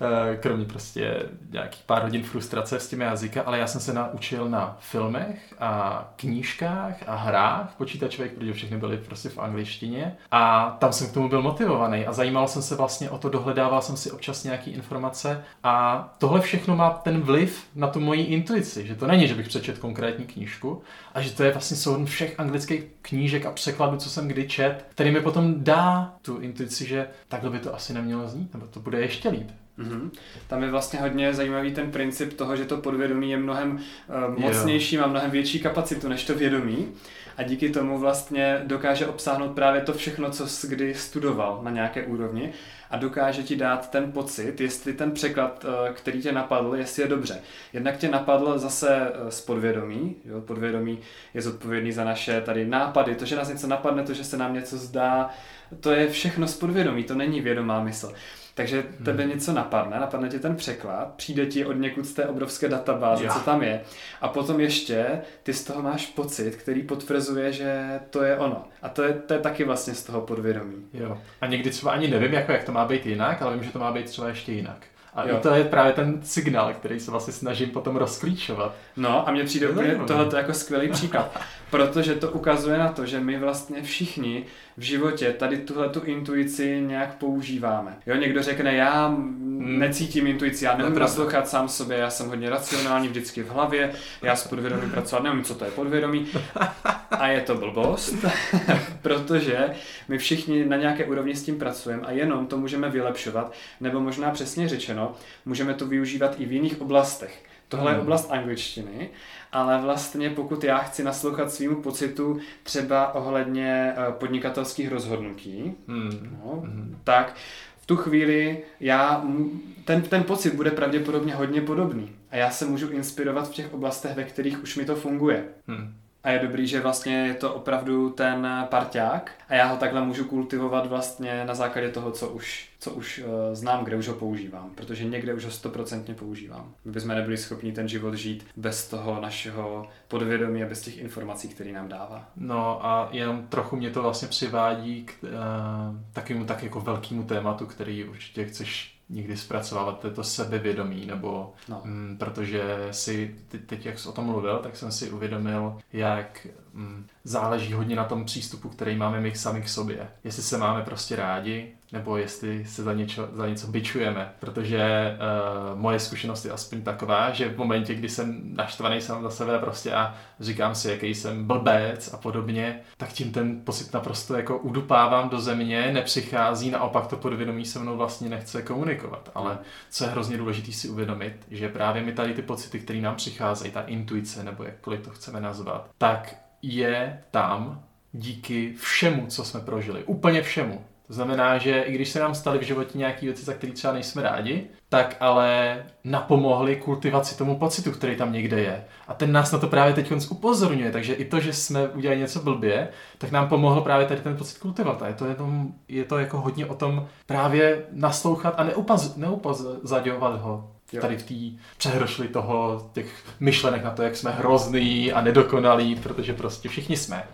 eh, 0.00 0.36
kromě 0.36 0.64
prostě 0.64 1.22
nějakých 1.50 1.82
pár 1.86 2.02
hodin 2.02 2.22
frustrace 2.22 2.80
s 2.80 2.88
těmi 2.88 3.04
jazyka, 3.04 3.42
ale 3.42 3.58
já 3.58 3.66
jsem 3.66 3.80
se 3.80 3.92
naučil 3.92 4.48
na 4.48 4.76
filmech 4.80 5.54
a 5.58 6.04
knížkách 6.16 6.94
a 7.06 7.16
hrách 7.16 7.74
počítačových, 7.78 8.32
protože 8.32 8.52
všechny 8.52 8.76
byly 8.76 8.96
prostě 8.96 9.28
v 9.28 9.38
angličtině. 9.38 10.16
A 10.30 10.76
tam 10.80 10.92
jsem 10.92 11.08
k 11.08 11.12
tomu 11.12 11.28
byl 11.28 11.42
motivovaný 11.42 12.06
a 12.06 12.12
zajímal 12.12 12.48
jsem 12.48 12.62
se 12.62 12.76
vlastně 12.76 13.10
o 13.10 13.18
to, 13.18 13.28
dohledával 13.28 13.82
jsem 13.82 13.96
si 13.96 14.10
občas 14.10 14.44
nějaké 14.44 14.70
informace 14.70 15.44
a 15.62 16.08
tohle 16.18 16.40
všechno 16.40 16.76
má 16.76 16.90
ten 16.90 17.20
vliv 17.20 17.66
na 17.74 17.86
tu 17.86 18.00
moji 18.00 18.22
intuici, 18.22 18.86
že 18.86 18.94
to 18.94 19.06
není, 19.06 19.28
že 19.28 19.34
bych 19.34 19.48
přečet 19.48 19.78
konkrétní 19.78 20.24
knížku 20.26 20.82
a 21.16 21.20
že 21.20 21.30
to 21.30 21.42
je 21.42 21.52
vlastně 21.52 21.76
souhrn 21.76 22.06
všech 22.06 22.40
anglických 22.40 22.84
knížek 23.02 23.46
a 23.46 23.50
překladů, 23.50 23.96
co 23.96 24.10
jsem 24.10 24.28
kdy 24.28 24.48
čet, 24.48 24.86
který 24.88 25.10
mi 25.10 25.20
potom 25.20 25.54
dá 25.64 26.14
tu 26.22 26.38
intuici, 26.38 26.86
že 26.86 27.08
takhle 27.28 27.50
by 27.50 27.58
to 27.58 27.74
asi 27.74 27.92
nemělo 27.92 28.28
znít, 28.28 28.54
nebo 28.54 28.66
to 28.66 28.80
bude 28.80 29.00
ještě 29.00 29.28
líp. 29.28 29.50
Mm-hmm. 29.78 30.10
Tam 30.46 30.62
je 30.62 30.70
vlastně 30.70 31.00
hodně 31.00 31.34
zajímavý 31.34 31.74
ten 31.74 31.90
princip 31.90 32.32
toho, 32.32 32.56
že 32.56 32.64
to 32.64 32.76
podvědomí 32.76 33.30
je 33.30 33.36
mnohem 33.36 33.72
uh, 33.72 34.38
mocnější, 34.38 34.96
má 34.96 35.06
mnohem 35.06 35.30
větší 35.30 35.60
kapacitu 35.60 36.08
než 36.08 36.24
to 36.24 36.34
vědomí 36.34 36.88
a 37.36 37.42
díky 37.42 37.70
tomu 37.70 37.98
vlastně 37.98 38.60
dokáže 38.64 39.06
obsáhnout 39.06 39.52
právě 39.52 39.80
to 39.80 39.92
všechno, 39.92 40.30
co 40.30 40.46
jsi 40.46 40.68
kdy 40.68 40.94
studoval 40.94 41.60
na 41.62 41.70
nějaké 41.70 42.06
úrovni 42.06 42.52
a 42.90 42.96
dokáže 42.96 43.42
ti 43.42 43.56
dát 43.56 43.90
ten 43.90 44.12
pocit, 44.12 44.60
jestli 44.60 44.92
ten 44.92 45.10
překlad, 45.10 45.64
uh, 45.64 45.94
který 45.94 46.22
tě 46.22 46.32
napadl, 46.32 46.76
jestli 46.76 47.02
je 47.02 47.08
dobře. 47.08 47.40
Jednak 47.72 47.96
tě 47.96 48.08
napadl 48.08 48.58
zase 48.58 49.12
uh, 49.22 49.28
z 49.28 49.40
podvědomí, 49.40 50.16
jo? 50.24 50.40
podvědomí 50.40 50.98
je 51.34 51.42
zodpovědný 51.42 51.92
za 51.92 52.04
naše 52.04 52.40
tady 52.40 52.66
nápady, 52.66 53.14
to, 53.14 53.24
že 53.24 53.36
nás 53.36 53.48
něco 53.48 53.66
napadne, 53.66 54.02
to, 54.02 54.14
že 54.14 54.24
se 54.24 54.36
nám 54.36 54.54
něco 54.54 54.78
zdá, 54.78 55.30
to 55.80 55.90
je 55.90 56.08
všechno 56.08 56.48
z 56.48 56.56
podvědomí, 56.56 57.04
to 57.04 57.14
není 57.14 57.40
vědomá 57.40 57.82
mysl. 57.82 58.12
Takže 58.56 58.84
tebe 59.04 59.22
hmm. 59.22 59.32
něco 59.32 59.52
napadne, 59.52 60.00
napadne 60.00 60.28
ti 60.28 60.38
ten 60.38 60.56
překlad, 60.56 61.14
přijde 61.16 61.46
ti 61.46 61.64
od 61.64 61.72
někud 61.72 62.04
z 62.04 62.12
té 62.12 62.26
obrovské 62.26 62.68
databáze, 62.68 63.24
jo. 63.24 63.30
co 63.32 63.40
tam 63.40 63.62
je, 63.62 63.80
a 64.20 64.28
potom 64.28 64.60
ještě 64.60 65.20
ty 65.42 65.52
z 65.52 65.64
toho 65.64 65.82
máš 65.82 66.06
pocit, 66.06 66.56
který 66.56 66.82
potvrzuje, 66.82 67.52
že 67.52 68.00
to 68.10 68.22
je 68.22 68.36
ono. 68.36 68.64
A 68.82 68.88
to 68.88 69.02
je, 69.02 69.12
to 69.12 69.34
je 69.34 69.40
taky 69.40 69.64
vlastně 69.64 69.94
z 69.94 70.04
toho 70.04 70.20
podvědomí. 70.20 70.86
Jo. 70.94 71.18
A 71.40 71.46
někdy 71.46 71.70
třeba 71.70 71.92
ani 71.92 72.08
nevím, 72.08 72.32
jako 72.32 72.52
jak 72.52 72.64
to 72.64 72.72
má 72.72 72.84
být 72.84 73.06
jinak, 73.06 73.42
ale 73.42 73.54
vím, 73.54 73.64
že 73.64 73.72
to 73.72 73.78
má 73.78 73.92
být 73.92 74.06
třeba 74.06 74.28
ještě 74.28 74.52
jinak. 74.52 74.78
A 75.14 75.28
jo. 75.28 75.38
to 75.42 75.54
je 75.54 75.64
právě 75.64 75.92
ten 75.92 76.22
signál, 76.22 76.74
který 76.74 77.00
se 77.00 77.10
vlastně 77.10 77.32
snažím 77.32 77.70
potom 77.70 77.96
rozklíčovat. 77.96 78.74
No 78.96 79.28
a 79.28 79.32
mně 79.32 79.44
přijde 79.44 79.68
úplně 79.68 80.00
tohle 80.06 80.28
jako 80.36 80.54
skvělý 80.54 80.88
příklad, 80.88 81.40
protože 81.70 82.14
to 82.14 82.30
ukazuje 82.30 82.78
na 82.78 82.92
to, 82.92 83.06
že 83.06 83.20
my 83.20 83.38
vlastně 83.38 83.82
všichni 83.82 84.44
v 84.76 84.82
životě 84.82 85.32
tady 85.32 85.56
tuhle 85.56 85.88
tu 85.88 86.00
intuici 86.04 86.80
nějak 86.80 87.14
používáme. 87.14 87.96
Jo, 88.06 88.16
někdo 88.16 88.42
řekne, 88.42 88.74
já 88.74 89.06
hmm. 89.06 89.78
necítím 89.78 90.26
intuici, 90.26 90.64
já 90.64 90.76
nemůžu 90.76 90.98
naslouchat 90.98 91.48
sám 91.48 91.68
sobě, 91.68 91.98
já 91.98 92.10
jsem 92.10 92.28
hodně 92.28 92.50
racionální 92.50 93.08
vždycky 93.08 93.42
v 93.42 93.48
hlavě, 93.48 93.92
já 94.22 94.36
s 94.36 94.48
podvědomím 94.48 94.90
pracovat 94.90 95.22
nevím, 95.22 95.44
co 95.44 95.54
to 95.54 95.64
je 95.64 95.70
podvědomí. 95.70 96.26
A 97.10 97.28
je 97.28 97.40
to 97.40 97.54
blbost, 97.54 98.14
protože 99.02 99.70
my 100.08 100.18
všichni 100.18 100.64
na 100.64 100.76
nějaké 100.76 101.04
úrovni 101.04 101.34
s 101.34 101.44
tím 101.44 101.58
pracujeme 101.58 102.02
a 102.06 102.10
jenom 102.10 102.46
to 102.46 102.58
můžeme 102.58 102.90
vylepšovat, 102.90 103.52
nebo 103.80 104.00
možná 104.00 104.30
přesně 104.30 104.68
řečeno, 104.68 105.14
můžeme 105.44 105.74
to 105.74 105.86
využívat 105.86 106.34
i 106.38 106.46
v 106.46 106.52
jiných 106.52 106.80
oblastech. 106.80 107.42
Tohle 107.68 107.90
je 107.90 107.94
hmm. 107.94 108.02
oblast 108.02 108.32
angličtiny, 108.32 109.10
ale 109.56 109.82
vlastně 109.82 110.30
pokud 110.30 110.64
já 110.64 110.78
chci 110.78 111.04
naslouchat 111.04 111.52
svýmu 111.52 111.82
pocitu 111.82 112.38
třeba 112.62 113.14
ohledně 113.14 113.94
eh, 113.96 114.12
podnikatelských 114.12 114.92
rozhodnutí, 114.92 115.74
hmm. 115.88 116.38
No, 116.44 116.60
hmm. 116.60 116.98
tak 117.04 117.34
v 117.80 117.86
tu 117.86 117.96
chvíli 117.96 118.62
já, 118.80 119.24
ten, 119.84 120.02
ten 120.02 120.24
pocit 120.24 120.54
bude 120.54 120.70
pravděpodobně 120.70 121.34
hodně 121.34 121.60
podobný. 121.60 122.12
A 122.30 122.36
já 122.36 122.50
se 122.50 122.64
můžu 122.64 122.90
inspirovat 122.90 123.48
v 123.48 123.52
těch 123.52 123.74
oblastech, 123.74 124.16
ve 124.16 124.24
kterých 124.24 124.62
už 124.62 124.76
mi 124.76 124.84
to 124.84 124.96
funguje. 124.96 125.44
Hmm. 125.66 125.94
A 126.26 126.30
je 126.30 126.38
dobrý, 126.38 126.66
že 126.66 126.80
vlastně 126.80 127.26
je 127.26 127.34
to 127.34 127.54
opravdu 127.54 128.10
ten 128.10 128.66
parťák 128.70 129.30
a 129.48 129.54
já 129.54 129.66
ho 129.66 129.76
takhle 129.76 130.04
můžu 130.04 130.24
kultivovat 130.24 130.86
vlastně 130.86 131.44
na 131.44 131.54
základě 131.54 131.88
toho, 131.88 132.10
co 132.10 132.28
už, 132.28 132.68
co 132.78 132.90
už 132.90 133.18
uh, 133.18 133.54
znám, 133.54 133.84
kde 133.84 133.96
už 133.96 134.08
ho 134.08 134.14
používám, 134.14 134.70
protože 134.74 135.04
někde 135.04 135.34
už 135.34 135.44
ho 135.44 135.50
stoprocentně 135.50 136.14
používám. 136.14 136.74
My 136.84 136.92
bychom 136.92 137.08
nebyli 137.08 137.36
schopni 137.36 137.72
ten 137.72 137.88
život 137.88 138.14
žít 138.14 138.46
bez 138.56 138.88
toho 138.88 139.20
našeho 139.20 139.88
podvědomí 140.08 140.62
a 140.62 140.68
bez 140.68 140.82
těch 140.82 140.98
informací, 140.98 141.48
které 141.48 141.72
nám 141.72 141.88
dává. 141.88 142.28
No 142.36 142.86
a 142.86 143.08
jenom 143.12 143.46
trochu 143.46 143.76
mě 143.76 143.90
to 143.90 144.02
vlastně 144.02 144.28
přivádí 144.28 145.04
k 145.04 145.22
uh, 145.22 145.30
takovému 146.12 146.44
tak 146.44 146.62
jako 146.62 146.80
velkému 146.80 147.24
tématu, 147.24 147.66
který 147.66 148.04
určitě 148.04 148.44
chceš 148.44 148.95
nikdy 149.08 149.36
zpracovávat 149.36 150.06
to 150.14 150.24
sebevědomí, 150.24 151.06
nebo 151.06 151.54
no. 151.68 151.80
m, 151.84 151.90
mm, 151.90 152.16
protože 152.18 152.88
si 152.90 153.36
teď, 153.48 153.60
teď, 153.66 153.86
jak 153.86 153.98
jsi 153.98 154.08
o 154.08 154.12
tom 154.12 154.24
mluvil, 154.24 154.58
tak 154.58 154.76
jsem 154.76 154.92
si 154.92 155.10
uvědomil, 155.10 155.78
jak 155.92 156.46
m, 156.74 156.80
mm, 156.80 157.06
záleží 157.24 157.72
hodně 157.72 157.96
na 157.96 158.04
tom 158.04 158.24
přístupu, 158.24 158.68
který 158.68 158.96
máme 158.96 159.20
my 159.20 159.34
sami 159.34 159.62
k 159.62 159.68
sobě. 159.68 160.08
Jestli 160.24 160.42
se 160.42 160.58
máme 160.58 160.82
prostě 160.82 161.16
rádi, 161.16 161.75
nebo 161.92 162.16
jestli 162.16 162.64
se 162.64 162.82
za 162.82 162.92
něco, 162.92 163.28
za 163.32 163.48
něco 163.48 163.66
bičujeme. 163.66 164.32
Protože 164.40 165.16
uh, 165.72 165.78
moje 165.80 166.00
zkušenost 166.00 166.44
je 166.44 166.50
aspoň 166.50 166.82
taková, 166.82 167.30
že 167.30 167.48
v 167.48 167.58
momentě, 167.58 167.94
kdy 167.94 168.08
jsem 168.08 168.40
naštvaný 168.56 169.00
sám 169.00 169.22
za 169.22 169.30
sebe 169.30 169.58
prostě 169.58 169.92
a 169.92 170.14
říkám 170.40 170.74
si, 170.74 170.90
jaký 170.90 171.14
jsem 171.14 171.44
blbec 171.44 172.14
a 172.14 172.16
podobně, 172.16 172.80
tak 172.96 173.12
tím 173.12 173.32
ten 173.32 173.60
pocit 173.60 173.94
naprosto 173.94 174.36
jako 174.36 174.58
udupávám 174.58 175.28
do 175.28 175.40
země, 175.40 175.90
nepřichází, 175.92 176.70
naopak 176.70 177.06
to 177.06 177.16
podvědomí 177.16 177.64
se 177.64 177.78
mnou 177.78 177.96
vlastně 177.96 178.28
nechce 178.28 178.62
komunikovat. 178.62 179.30
Ale 179.34 179.58
co 179.90 180.04
je 180.04 180.10
hrozně 180.10 180.36
důležité 180.36 180.72
si 180.72 180.88
uvědomit, 180.88 181.46
že 181.50 181.68
právě 181.68 182.02
mi 182.02 182.12
tady 182.12 182.34
ty 182.34 182.42
pocity, 182.42 182.80
které 182.80 183.00
nám 183.00 183.16
přicházejí, 183.16 183.72
ta 183.72 183.82
intuice, 183.82 184.44
nebo 184.44 184.64
jakkoliv 184.64 185.00
to 185.00 185.10
chceme 185.10 185.40
nazvat, 185.40 185.90
tak 185.98 186.34
je 186.62 187.22
tam 187.30 187.82
díky 188.12 188.74
všemu, 188.74 189.26
co 189.26 189.44
jsme 189.44 189.60
prožili. 189.60 190.04
Úplně 190.04 190.42
všemu. 190.42 190.84
To 191.06 191.12
znamená, 191.12 191.58
že 191.58 191.80
i 191.80 191.92
když 191.92 192.08
se 192.08 192.20
nám 192.20 192.34
staly 192.34 192.58
v 192.58 192.62
životě 192.62 192.98
nějaké 192.98 193.26
věci, 193.26 193.44
za 193.44 193.54
které 193.54 193.72
třeba 193.72 193.92
nejsme 193.92 194.22
rádi, 194.22 194.66
tak 194.88 195.16
ale 195.20 195.78
napomohly 196.04 196.76
kultivaci 196.76 197.38
tomu 197.38 197.58
pocitu, 197.58 197.92
který 197.92 198.16
tam 198.16 198.32
někde 198.32 198.60
je. 198.60 198.84
A 199.08 199.14
ten 199.14 199.32
nás 199.32 199.52
na 199.52 199.58
to 199.58 199.66
právě 199.66 199.94
teď 199.94 200.12
upozorňuje, 200.30 200.92
takže 200.92 201.14
i 201.14 201.24
to, 201.24 201.40
že 201.40 201.52
jsme 201.52 201.88
udělali 201.88 202.20
něco 202.20 202.42
blbě, 202.42 202.88
tak 203.18 203.30
nám 203.30 203.48
pomohlo 203.48 203.82
právě 203.82 204.06
tady 204.06 204.20
ten 204.20 204.36
pocit 204.36 204.58
kultivovat. 204.58 205.02
A 205.02 205.08
je 205.08 205.14
to, 205.14 205.26
jenom, 205.26 205.72
je 205.88 206.04
to 206.04 206.18
jako 206.18 206.40
hodně 206.40 206.66
o 206.66 206.74
tom 206.74 207.06
právě 207.26 207.86
naslouchat 207.92 208.54
a 208.56 208.64
neupaz, 208.64 209.16
ho 210.38 210.70
jo. 210.92 211.00
tady 211.00 211.16
v 211.16 211.22
té 211.22 211.62
přehrošli 211.76 212.28
toho, 212.28 212.90
těch 212.92 213.24
myšlenek 213.40 213.84
na 213.84 213.90
to, 213.90 214.02
jak 214.02 214.16
jsme 214.16 214.30
hrozný 214.30 215.12
a 215.12 215.20
nedokonalí, 215.20 215.96
protože 215.96 216.34
prostě 216.34 216.68
všichni 216.68 216.96
jsme. 216.96 217.24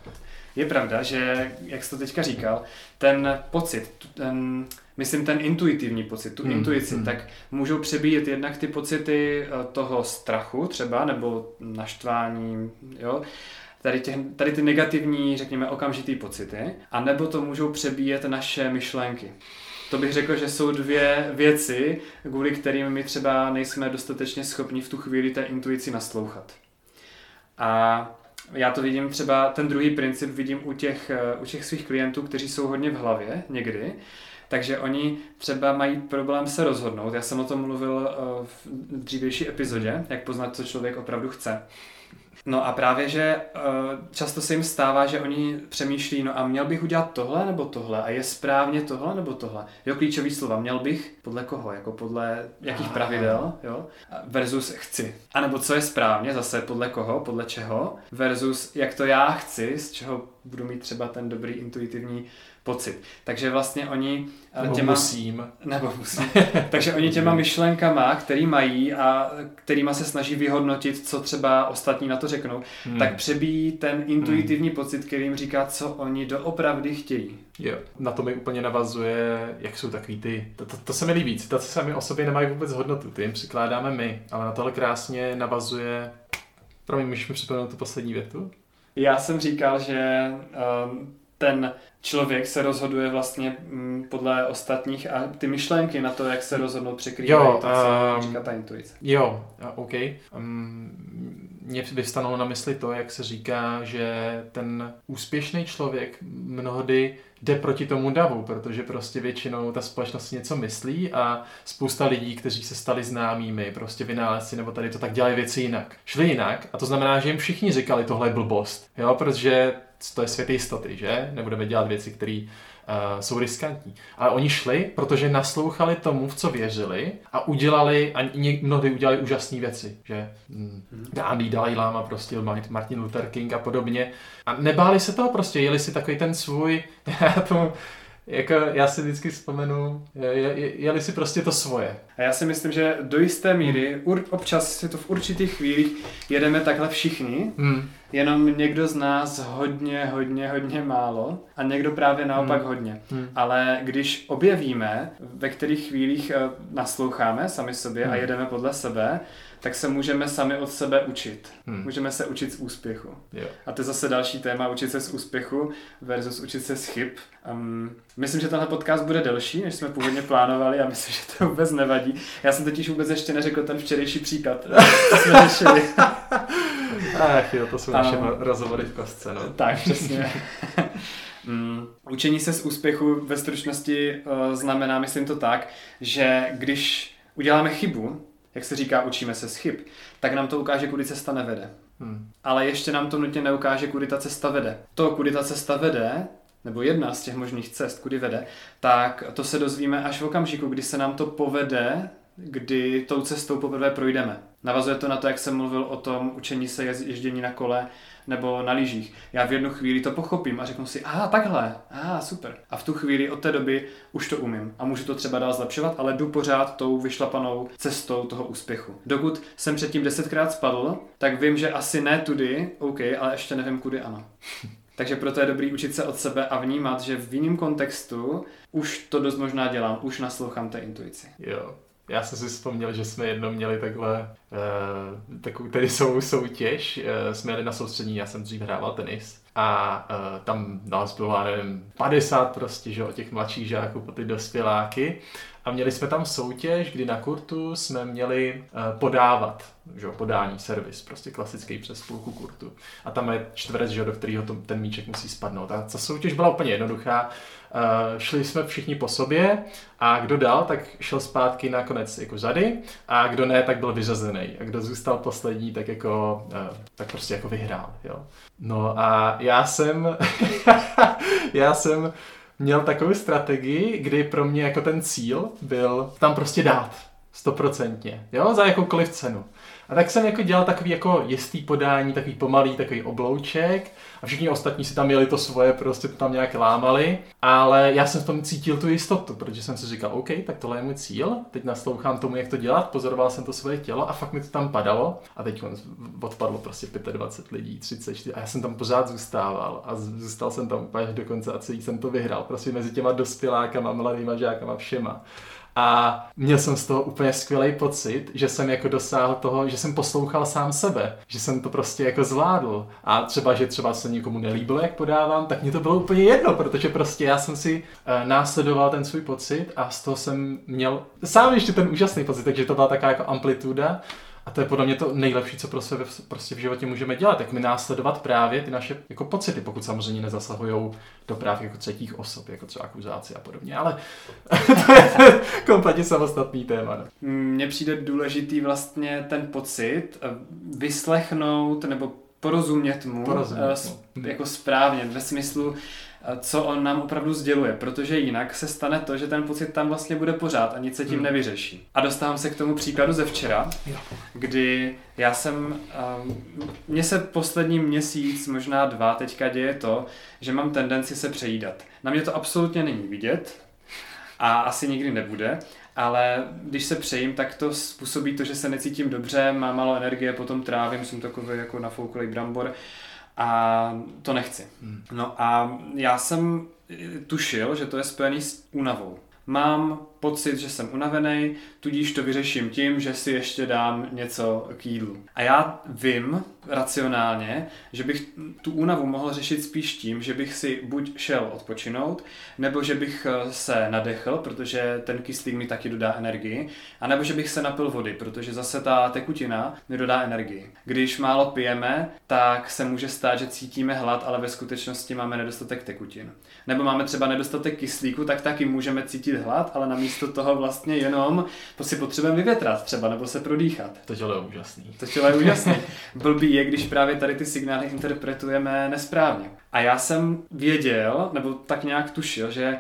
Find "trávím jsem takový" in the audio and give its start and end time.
370.63-371.59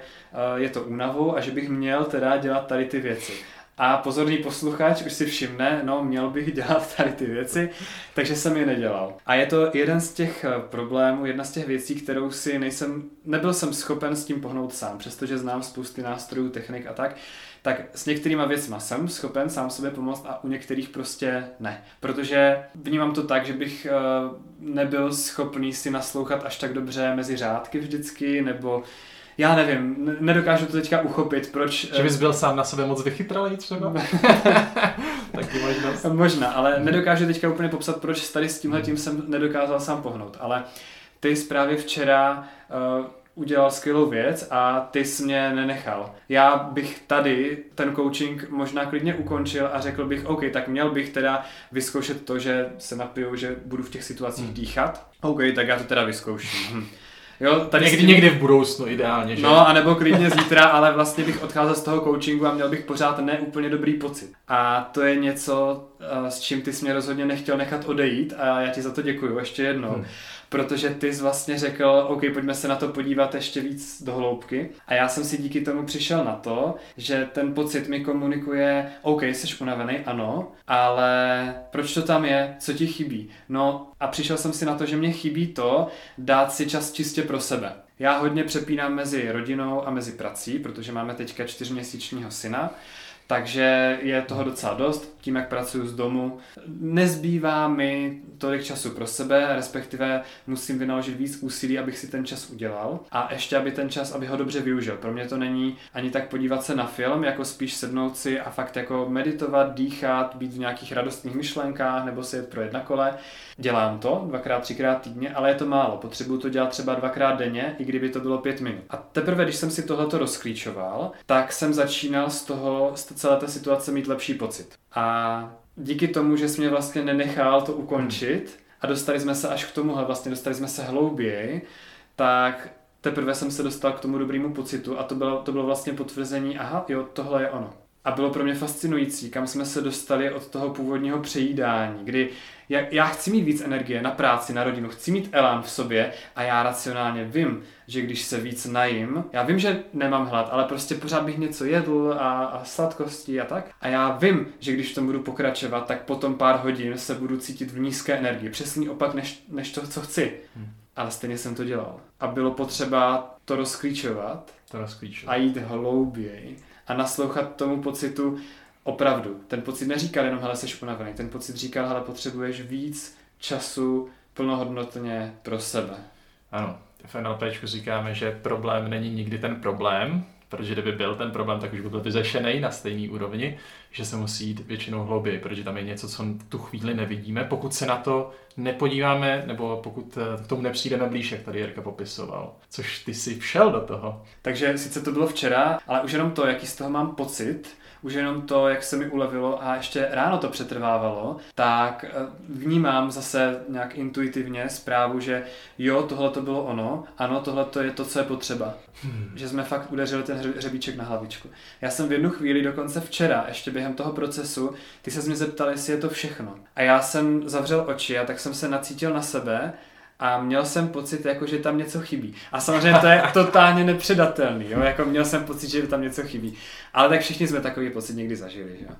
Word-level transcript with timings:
je 0.60 0.68
to 0.68 0.82
únavou 0.82 1.36
a 1.36 1.40
že 1.40 1.50
bych 1.50 1.68
měl 1.68 2.04
teda 2.04 2.36
dělat 2.36 2.66
tady 2.66 2.84
ty 2.84 3.00
věci. 3.00 3.32
A 3.78 3.96
pozorný 3.96 4.38
posluchač 4.38 5.02
už 5.02 5.12
si 5.12 5.26
všimne, 5.26 5.80
no 5.84 6.04
měl 6.04 6.30
bych 6.30 6.52
dělat 6.52 6.96
tady 6.96 7.12
ty 7.12 7.26
věci, 7.26 7.70
takže 8.14 8.36
jsem 8.36 8.56
je 8.56 8.66
nedělal. 8.66 9.14
A 9.26 9.34
je 9.34 9.46
to 9.46 9.70
jeden 9.74 10.00
z 10.00 10.12
těch 10.12 10.44
eh, 10.44 10.50
problémů, 10.70 11.26
jedna 11.26 11.44
z 11.44 11.52
těch 11.52 11.66
věcí, 11.66 11.94
kterou 11.94 12.30
si 12.30 12.58
nejsem, 12.58 13.10
nebyl 13.24 13.54
jsem 13.54 13.72
schopen 13.72 14.16
s 14.16 14.24
tím 14.24 14.40
pohnout 14.40 14.74
sám, 14.74 14.98
přestože 14.98 15.38
znám 15.38 15.62
spousty 15.62 16.02
nástrojů, 16.02 16.48
technik 16.48 16.86
a 16.86 16.92
tak, 16.92 17.16
tak 17.62 17.80
s 17.94 18.06
některýma 18.06 18.44
věcma 18.44 18.80
jsem 18.80 19.08
schopen 19.08 19.50
sám 19.50 19.70
sobě 19.70 19.90
pomoct 19.90 20.26
a 20.28 20.44
u 20.44 20.48
některých 20.48 20.88
prostě 20.88 21.44
ne. 21.60 21.84
Protože 22.00 22.64
vnímám 22.74 23.14
to 23.14 23.22
tak, 23.22 23.46
že 23.46 23.52
bych 23.52 23.86
eh, 23.86 23.92
nebyl 24.58 25.12
schopný 25.12 25.72
si 25.72 25.90
naslouchat 25.90 26.44
až 26.44 26.58
tak 26.58 26.72
dobře 26.72 27.14
mezi 27.14 27.36
řádky 27.36 27.78
vždycky, 27.78 28.42
nebo 28.42 28.82
já 29.38 29.56
nevím, 29.56 30.16
nedokážu 30.20 30.66
to 30.66 30.72
teďka 30.72 31.00
uchopit, 31.00 31.52
proč... 31.52 31.86
Že 31.96 32.02
bys 32.02 32.16
byl 32.16 32.32
sám 32.32 32.56
na 32.56 32.64
sebe 32.64 32.86
moc 32.86 33.04
vychytralý 33.04 33.56
třeba? 33.56 33.92
Taky 35.32 35.58
možnost. 35.58 36.04
Možná, 36.04 36.48
ale 36.48 36.80
nedokážu 36.80 37.26
teďka 37.26 37.48
úplně 37.48 37.68
popsat, 37.68 38.00
proč 38.00 38.28
tady 38.28 38.48
s 38.48 38.60
tímhle 38.60 38.82
tím 38.82 38.96
jsem 38.96 39.22
nedokázal 39.26 39.80
sám 39.80 40.02
pohnout, 40.02 40.36
ale 40.40 40.64
ty 41.20 41.36
zprávy 41.36 41.76
včera 41.76 42.48
uh, 42.98 43.06
udělal 43.34 43.70
skvělou 43.70 44.10
věc 44.10 44.48
a 44.50 44.88
ty 44.90 45.04
jsi 45.04 45.24
mě 45.24 45.52
nenechal. 45.54 46.14
Já 46.28 46.56
bych 46.56 47.02
tady 47.06 47.58
ten 47.74 47.96
coaching 47.96 48.50
možná 48.50 48.86
klidně 48.86 49.14
ukončil 49.14 49.70
a 49.72 49.80
řekl 49.80 50.06
bych, 50.06 50.26
OK, 50.26 50.42
tak 50.52 50.68
měl 50.68 50.90
bych 50.90 51.10
teda 51.10 51.44
vyzkoušet 51.72 52.24
to, 52.24 52.38
že 52.38 52.68
se 52.78 52.96
napiju, 52.96 53.36
že 53.36 53.56
budu 53.64 53.82
v 53.82 53.90
těch 53.90 54.04
situacích 54.04 54.44
hmm. 54.44 54.54
dýchat. 54.54 55.06
OK, 55.20 55.40
tak 55.54 55.68
já 55.68 55.76
to 55.76 55.84
teda 55.84 56.04
vyzkouším. 56.04 56.88
Jo, 57.42 57.60
tady 57.60 57.84
někdy, 57.84 57.98
tím... 57.98 58.08
někdy 58.08 58.30
v 58.30 58.38
budoucnu 58.38 58.86
ideálně, 58.86 59.36
že? 59.36 59.42
No, 59.42 59.68
anebo 59.68 59.94
klidně 59.94 60.30
zítra, 60.30 60.64
ale 60.64 60.92
vlastně 60.92 61.24
bych 61.24 61.42
odcházel 61.42 61.74
z 61.74 61.82
toho 61.82 62.00
coachingu 62.00 62.46
a 62.46 62.54
měl 62.54 62.68
bych 62.68 62.84
pořád 62.84 63.18
neúplně 63.18 63.70
dobrý 63.70 63.94
pocit. 63.94 64.32
A 64.48 64.90
to 64.94 65.02
je 65.02 65.16
něco, 65.16 65.84
s 66.28 66.40
čím 66.40 66.62
ty 66.62 66.72
jsi 66.72 66.84
mě 66.84 66.94
rozhodně 66.94 67.26
nechtěl 67.26 67.56
nechat 67.56 67.84
odejít 67.84 68.34
a 68.38 68.60
já 68.60 68.70
ti 68.70 68.82
za 68.82 68.92
to 68.92 69.02
děkuju 69.02 69.38
ještě 69.38 69.62
jednou. 69.62 69.92
Hmm 69.92 70.04
protože 70.52 70.90
ty 70.90 71.14
jsi 71.14 71.22
vlastně 71.22 71.58
řekl, 71.58 72.06
OK, 72.08 72.20
pojďme 72.32 72.54
se 72.54 72.68
na 72.68 72.76
to 72.76 72.88
podívat 72.88 73.34
ještě 73.34 73.60
víc 73.60 74.02
do 74.02 74.14
hloubky. 74.14 74.70
A 74.86 74.94
já 74.94 75.08
jsem 75.08 75.24
si 75.24 75.42
díky 75.42 75.60
tomu 75.60 75.82
přišel 75.82 76.24
na 76.24 76.32
to, 76.32 76.74
že 76.96 77.28
ten 77.32 77.54
pocit 77.54 77.88
mi 77.88 78.00
komunikuje, 78.00 78.92
OK, 79.02 79.22
jsi 79.22 79.56
unavený, 79.60 79.98
ano, 79.98 80.52
ale 80.68 81.54
proč 81.70 81.94
to 81.94 82.02
tam 82.02 82.24
je, 82.24 82.56
co 82.58 82.72
ti 82.72 82.86
chybí? 82.86 83.30
No 83.48 83.90
a 84.00 84.06
přišel 84.06 84.36
jsem 84.36 84.52
si 84.52 84.64
na 84.64 84.74
to, 84.74 84.86
že 84.86 84.96
mě 84.96 85.12
chybí 85.12 85.46
to 85.46 85.88
dát 86.18 86.52
si 86.52 86.66
čas 86.66 86.92
čistě 86.92 87.22
pro 87.22 87.40
sebe. 87.40 87.72
Já 87.98 88.18
hodně 88.18 88.44
přepínám 88.44 88.94
mezi 88.94 89.32
rodinou 89.32 89.86
a 89.86 89.90
mezi 89.90 90.12
prací, 90.12 90.58
protože 90.58 90.92
máme 90.92 91.14
teďka 91.14 91.44
čtyřměsíčního 91.44 92.30
syna 92.30 92.70
takže 93.32 93.98
je 94.02 94.22
toho 94.22 94.44
docela 94.44 94.74
dost, 94.74 95.16
tím 95.20 95.36
jak 95.36 95.48
pracuji 95.48 95.86
z 95.86 95.94
domu. 95.94 96.38
Nezbývá 96.66 97.68
mi 97.68 98.20
tolik 98.38 98.64
času 98.64 98.90
pro 98.90 99.06
sebe, 99.06 99.48
respektive 99.54 100.22
musím 100.46 100.78
vynaložit 100.78 101.16
víc 101.16 101.38
úsilí, 101.42 101.78
abych 101.78 101.98
si 101.98 102.08
ten 102.08 102.26
čas 102.26 102.50
udělal 102.50 103.00
a 103.12 103.28
ještě 103.32 103.56
aby 103.56 103.72
ten 103.72 103.90
čas, 103.90 104.12
aby 104.12 104.26
ho 104.26 104.36
dobře 104.36 104.60
využil. 104.60 104.96
Pro 104.96 105.12
mě 105.12 105.26
to 105.26 105.36
není 105.36 105.76
ani 105.94 106.10
tak 106.10 106.28
podívat 106.28 106.64
se 106.64 106.74
na 106.74 106.86
film, 106.86 107.24
jako 107.24 107.44
spíš 107.44 107.74
sednout 107.74 108.16
si 108.16 108.40
a 108.40 108.50
fakt 108.50 108.76
jako 108.76 109.06
meditovat, 109.08 109.74
dýchat, 109.74 110.34
být 110.34 110.52
v 110.52 110.58
nějakých 110.58 110.92
radostných 110.92 111.34
myšlenkách 111.34 112.04
nebo 112.04 112.22
se 112.22 112.36
jet 112.36 112.48
projet 112.48 112.72
na 112.72 112.80
kole. 112.80 113.14
Dělám 113.56 113.98
to 113.98 114.24
dvakrát, 114.28 114.62
třikrát 114.62 115.02
týdně, 115.02 115.34
ale 115.34 115.48
je 115.48 115.54
to 115.54 115.66
málo. 115.66 115.96
Potřebuju 115.96 116.40
to 116.40 116.48
dělat 116.48 116.70
třeba 116.70 116.94
dvakrát 116.94 117.38
denně, 117.38 117.76
i 117.78 117.84
kdyby 117.84 118.08
to 118.08 118.20
bylo 118.20 118.38
pět 118.38 118.60
minut. 118.60 118.84
A 118.90 118.96
teprve, 118.96 119.44
když 119.44 119.56
jsem 119.56 119.70
si 119.70 119.82
tohleto 119.82 120.18
rozklíčoval, 120.18 121.12
tak 121.26 121.52
jsem 121.52 121.74
začínal 121.74 122.30
z 122.30 122.44
toho, 122.44 122.92
z 122.94 123.04
celé 123.22 123.36
té 123.36 123.48
situace 123.48 123.92
mít 123.92 124.06
lepší 124.08 124.34
pocit. 124.34 124.74
A 124.94 125.56
díky 125.76 126.08
tomu, 126.08 126.36
že 126.36 126.48
jsi 126.48 126.60
mě 126.60 126.70
vlastně 126.70 127.04
nenechal 127.04 127.62
to 127.62 127.72
ukončit 127.72 128.58
a 128.80 128.86
dostali 128.86 129.20
jsme 129.20 129.34
se 129.34 129.48
až 129.48 129.64
k 129.64 129.74
tomuhle, 129.74 130.04
vlastně 130.04 130.30
dostali 130.30 130.54
jsme 130.54 130.68
se 130.68 130.82
hlouběji, 130.82 131.62
tak 132.16 132.68
teprve 133.00 133.34
jsem 133.34 133.50
se 133.50 133.62
dostal 133.62 133.92
k 133.92 134.00
tomu 134.00 134.18
dobrému 134.18 134.54
pocitu 134.54 134.98
a 134.98 135.02
to 135.02 135.14
bylo, 135.14 135.42
to 135.42 135.52
bylo 135.52 135.66
vlastně 135.66 135.92
potvrzení, 135.92 136.58
aha, 136.58 136.84
jo, 136.88 137.08
tohle 137.12 137.42
je 137.42 137.50
ono. 137.50 137.81
A 138.04 138.10
bylo 138.10 138.30
pro 138.30 138.44
mě 138.44 138.54
fascinující, 138.54 139.30
kam 139.30 139.46
jsme 139.46 139.64
se 139.64 139.80
dostali 139.80 140.32
od 140.32 140.46
toho 140.46 140.70
původního 140.70 141.18
přejídání, 141.18 142.04
kdy 142.04 142.30
já, 142.68 142.80
já 142.90 143.06
chci 143.06 143.30
mít 143.30 143.42
víc 143.42 143.60
energie 143.60 144.02
na 144.02 144.10
práci, 144.10 144.54
na 144.54 144.64
rodinu, 144.64 144.88
chci 144.88 145.10
mít 145.10 145.28
elán 145.32 145.62
v 145.62 145.70
sobě 145.70 146.12
a 146.36 146.42
já 146.42 146.62
racionálně 146.62 147.24
vím, 147.24 147.62
že 147.86 148.00
když 148.00 148.22
se 148.22 148.40
víc 148.40 148.66
najím, 148.66 149.24
já 149.32 149.42
vím, 149.42 149.58
že 149.58 149.82
nemám 149.92 150.26
hlad, 150.26 150.48
ale 150.52 150.64
prostě 150.64 150.94
pořád 150.94 151.24
bych 151.24 151.38
něco 151.38 151.64
jedl 151.64 152.16
a, 152.18 152.44
a 152.44 152.64
sladkosti 152.64 153.40
a 153.40 153.44
tak. 153.44 153.70
A 153.80 153.88
já 153.88 154.10
vím, 154.16 154.46
že 154.60 154.72
když 154.72 154.92
v 154.92 154.94
tom 154.94 155.06
budu 155.06 155.22
pokračovat, 155.22 155.86
tak 155.86 156.02
potom 156.02 156.34
pár 156.34 156.60
hodin 156.60 156.98
se 156.98 157.14
budu 157.14 157.36
cítit 157.36 157.70
v 157.70 157.78
nízké 157.78 158.12
energii. 158.12 158.50
Přesný 158.50 158.88
opak 158.88 159.14
než, 159.14 159.44
než 159.48 159.72
to, 159.72 159.86
co 159.86 160.00
chci. 160.00 160.32
Hmm. 160.56 160.68
Ale 160.96 161.10
stejně 161.10 161.38
jsem 161.38 161.54
to 161.54 161.64
dělal. 161.64 162.00
A 162.20 162.26
bylo 162.26 162.50
potřeba 162.50 163.34
to 163.44 163.56
rozklíčovat, 163.56 164.54
to 164.70 164.78
rozklíčovat. 164.78 165.32
a 165.32 165.36
jít 165.36 165.56
hlouběji 165.56 166.56
a 166.86 166.94
naslouchat 166.94 167.56
tomu 167.56 167.82
pocitu 167.82 168.38
opravdu. 168.84 169.40
Ten 169.48 169.62
pocit 169.62 169.86
neříkal 169.86 170.24
jenom, 170.24 170.40
hele, 170.40 170.56
jsi 170.56 170.66
unavený. 170.82 171.14
Ten 171.14 171.28
pocit 171.28 171.56
říkal, 171.56 171.88
hele, 171.88 172.00
potřebuješ 172.00 172.60
víc 172.60 173.18
času 173.38 174.08
plnohodnotně 174.34 175.34
pro 175.42 175.60
sebe. 175.60 175.94
Ano, 176.52 176.78
v 177.06 177.14
NLP 177.14 177.42
říkáme, 177.64 178.14
že 178.14 178.38
problém 178.42 178.90
není 178.90 179.10
nikdy 179.10 179.38
ten 179.38 179.56
problém, 179.56 180.24
protože 180.56 180.72
kdyby 180.72 180.92
byl 180.92 181.14
ten 181.14 181.30
problém, 181.30 181.60
tak 181.60 181.72
už 181.72 181.80
by 181.80 181.90
byl 181.90 182.00
vyřešený 182.00 182.60
na 182.60 182.70
stejné 182.70 183.10
úrovni, 183.10 183.58
že 183.90 184.04
se 184.04 184.16
musí 184.16 184.46
jít 184.46 184.66
většinou 184.66 185.04
hlouběji, 185.04 185.38
protože 185.38 185.64
tam 185.64 185.76
je 185.76 185.82
něco, 185.82 186.08
co 186.08 186.24
tu 186.48 186.58
chvíli 186.58 186.94
nevidíme, 186.94 187.44
pokud 187.44 187.74
se 187.74 187.86
na 187.86 187.96
to 187.96 188.30
nepodíváme, 188.56 189.42
nebo 189.46 189.80
pokud 189.82 190.18
eh, 190.18 190.44
k 190.44 190.46
tomu 190.46 190.62
nepřijdeme 190.62 191.06
blíž, 191.06 191.32
jak 191.32 191.42
tady 191.42 191.58
Jirka 191.58 191.82
popisoval. 191.82 192.54
Což 192.70 192.98
ty 193.04 193.14
si 193.14 193.38
všel 193.38 193.70
do 193.70 193.80
toho. 193.80 194.22
Takže 194.42 194.78
sice 194.78 195.00
to 195.00 195.12
bylo 195.12 195.26
včera, 195.26 195.78
ale 195.86 196.02
už 196.02 196.12
jenom 196.12 196.30
to, 196.30 196.46
jaký 196.46 196.66
z 196.66 196.76
toho 196.76 196.90
mám 196.90 197.14
pocit, 197.14 197.76
už 198.02 198.12
jenom 198.12 198.42
to, 198.42 198.68
jak 198.68 198.82
se 198.82 198.96
mi 198.96 199.08
ulevilo 199.08 199.64
a 199.64 199.76
ještě 199.76 200.08
ráno 200.10 200.38
to 200.38 200.48
přetrvávalo, 200.48 201.36
tak 201.54 202.04
eh, 202.04 202.10
vnímám 202.48 203.10
zase 203.10 203.60
nějak 203.68 203.94
intuitivně 203.94 204.68
zprávu, 204.68 205.20
že 205.20 205.44
jo, 205.78 206.02
tohle 206.02 206.30
to 206.30 206.42
bylo 206.42 206.64
ono, 206.64 207.04
ano, 207.18 207.40
tohle 207.40 207.64
to 207.64 207.82
je 207.82 207.90
to, 207.90 208.04
co 208.04 208.18
je 208.18 208.24
potřeba. 208.24 208.74
Hmm. 209.02 209.32
Že 209.34 209.48
jsme 209.48 209.62
fakt 209.62 209.92
udeřili 209.92 210.22
ten 210.22 210.36
hřebíček 210.56 210.96
na 210.96 211.04
hlavičku. 211.04 211.48
Já 211.80 211.90
jsem 211.90 212.08
v 212.08 212.12
jednu 212.12 212.30
chvíli, 212.30 212.62
dokonce 212.62 213.00
včera, 213.00 213.44
ještě 213.48 213.70
během 213.70 213.94
toho 213.94 214.12
procesu, 214.12 214.72
ty 215.02 215.10
se 215.10 215.20
mě 215.20 215.36
zeptal, 215.36 215.68
jestli 215.68 215.92
je 215.92 215.98
to 215.98 216.08
všechno. 216.08 216.54
A 216.76 216.82
já 216.82 217.02
jsem 217.02 217.48
zavřel 217.48 217.84
oči 217.88 218.18
a 218.18 218.24
tak 218.24 218.40
jsem 218.40 218.54
se 218.54 218.68
nacítil 218.68 219.14
na 219.14 219.22
sebe 219.22 219.72
a 220.22 220.42
měl 220.42 220.64
jsem 220.64 220.88
pocit, 220.88 221.24
jako, 221.24 221.46
že 221.46 221.58
tam 221.58 221.78
něco 221.78 222.00
chybí. 222.00 222.34
A 222.52 222.60
samozřejmě 222.60 222.98
to 223.00 223.06
je 223.06 223.22
totálně 223.32 223.84
nepředatelný, 223.84 224.66
jo? 224.70 224.80
Jako 224.80 225.04
měl 225.04 225.24
jsem 225.24 225.44
pocit, 225.44 225.70
že 225.70 225.86
tam 225.86 226.02
něco 226.02 226.22
chybí. 226.22 226.54
Ale 226.94 227.08
tak 227.08 227.20
všichni 227.20 227.48
jsme 227.48 227.60
takový 227.60 227.90
pocit 227.90 228.16
někdy 228.16 228.36
zažili. 228.36 228.76
Jo? 228.80 228.94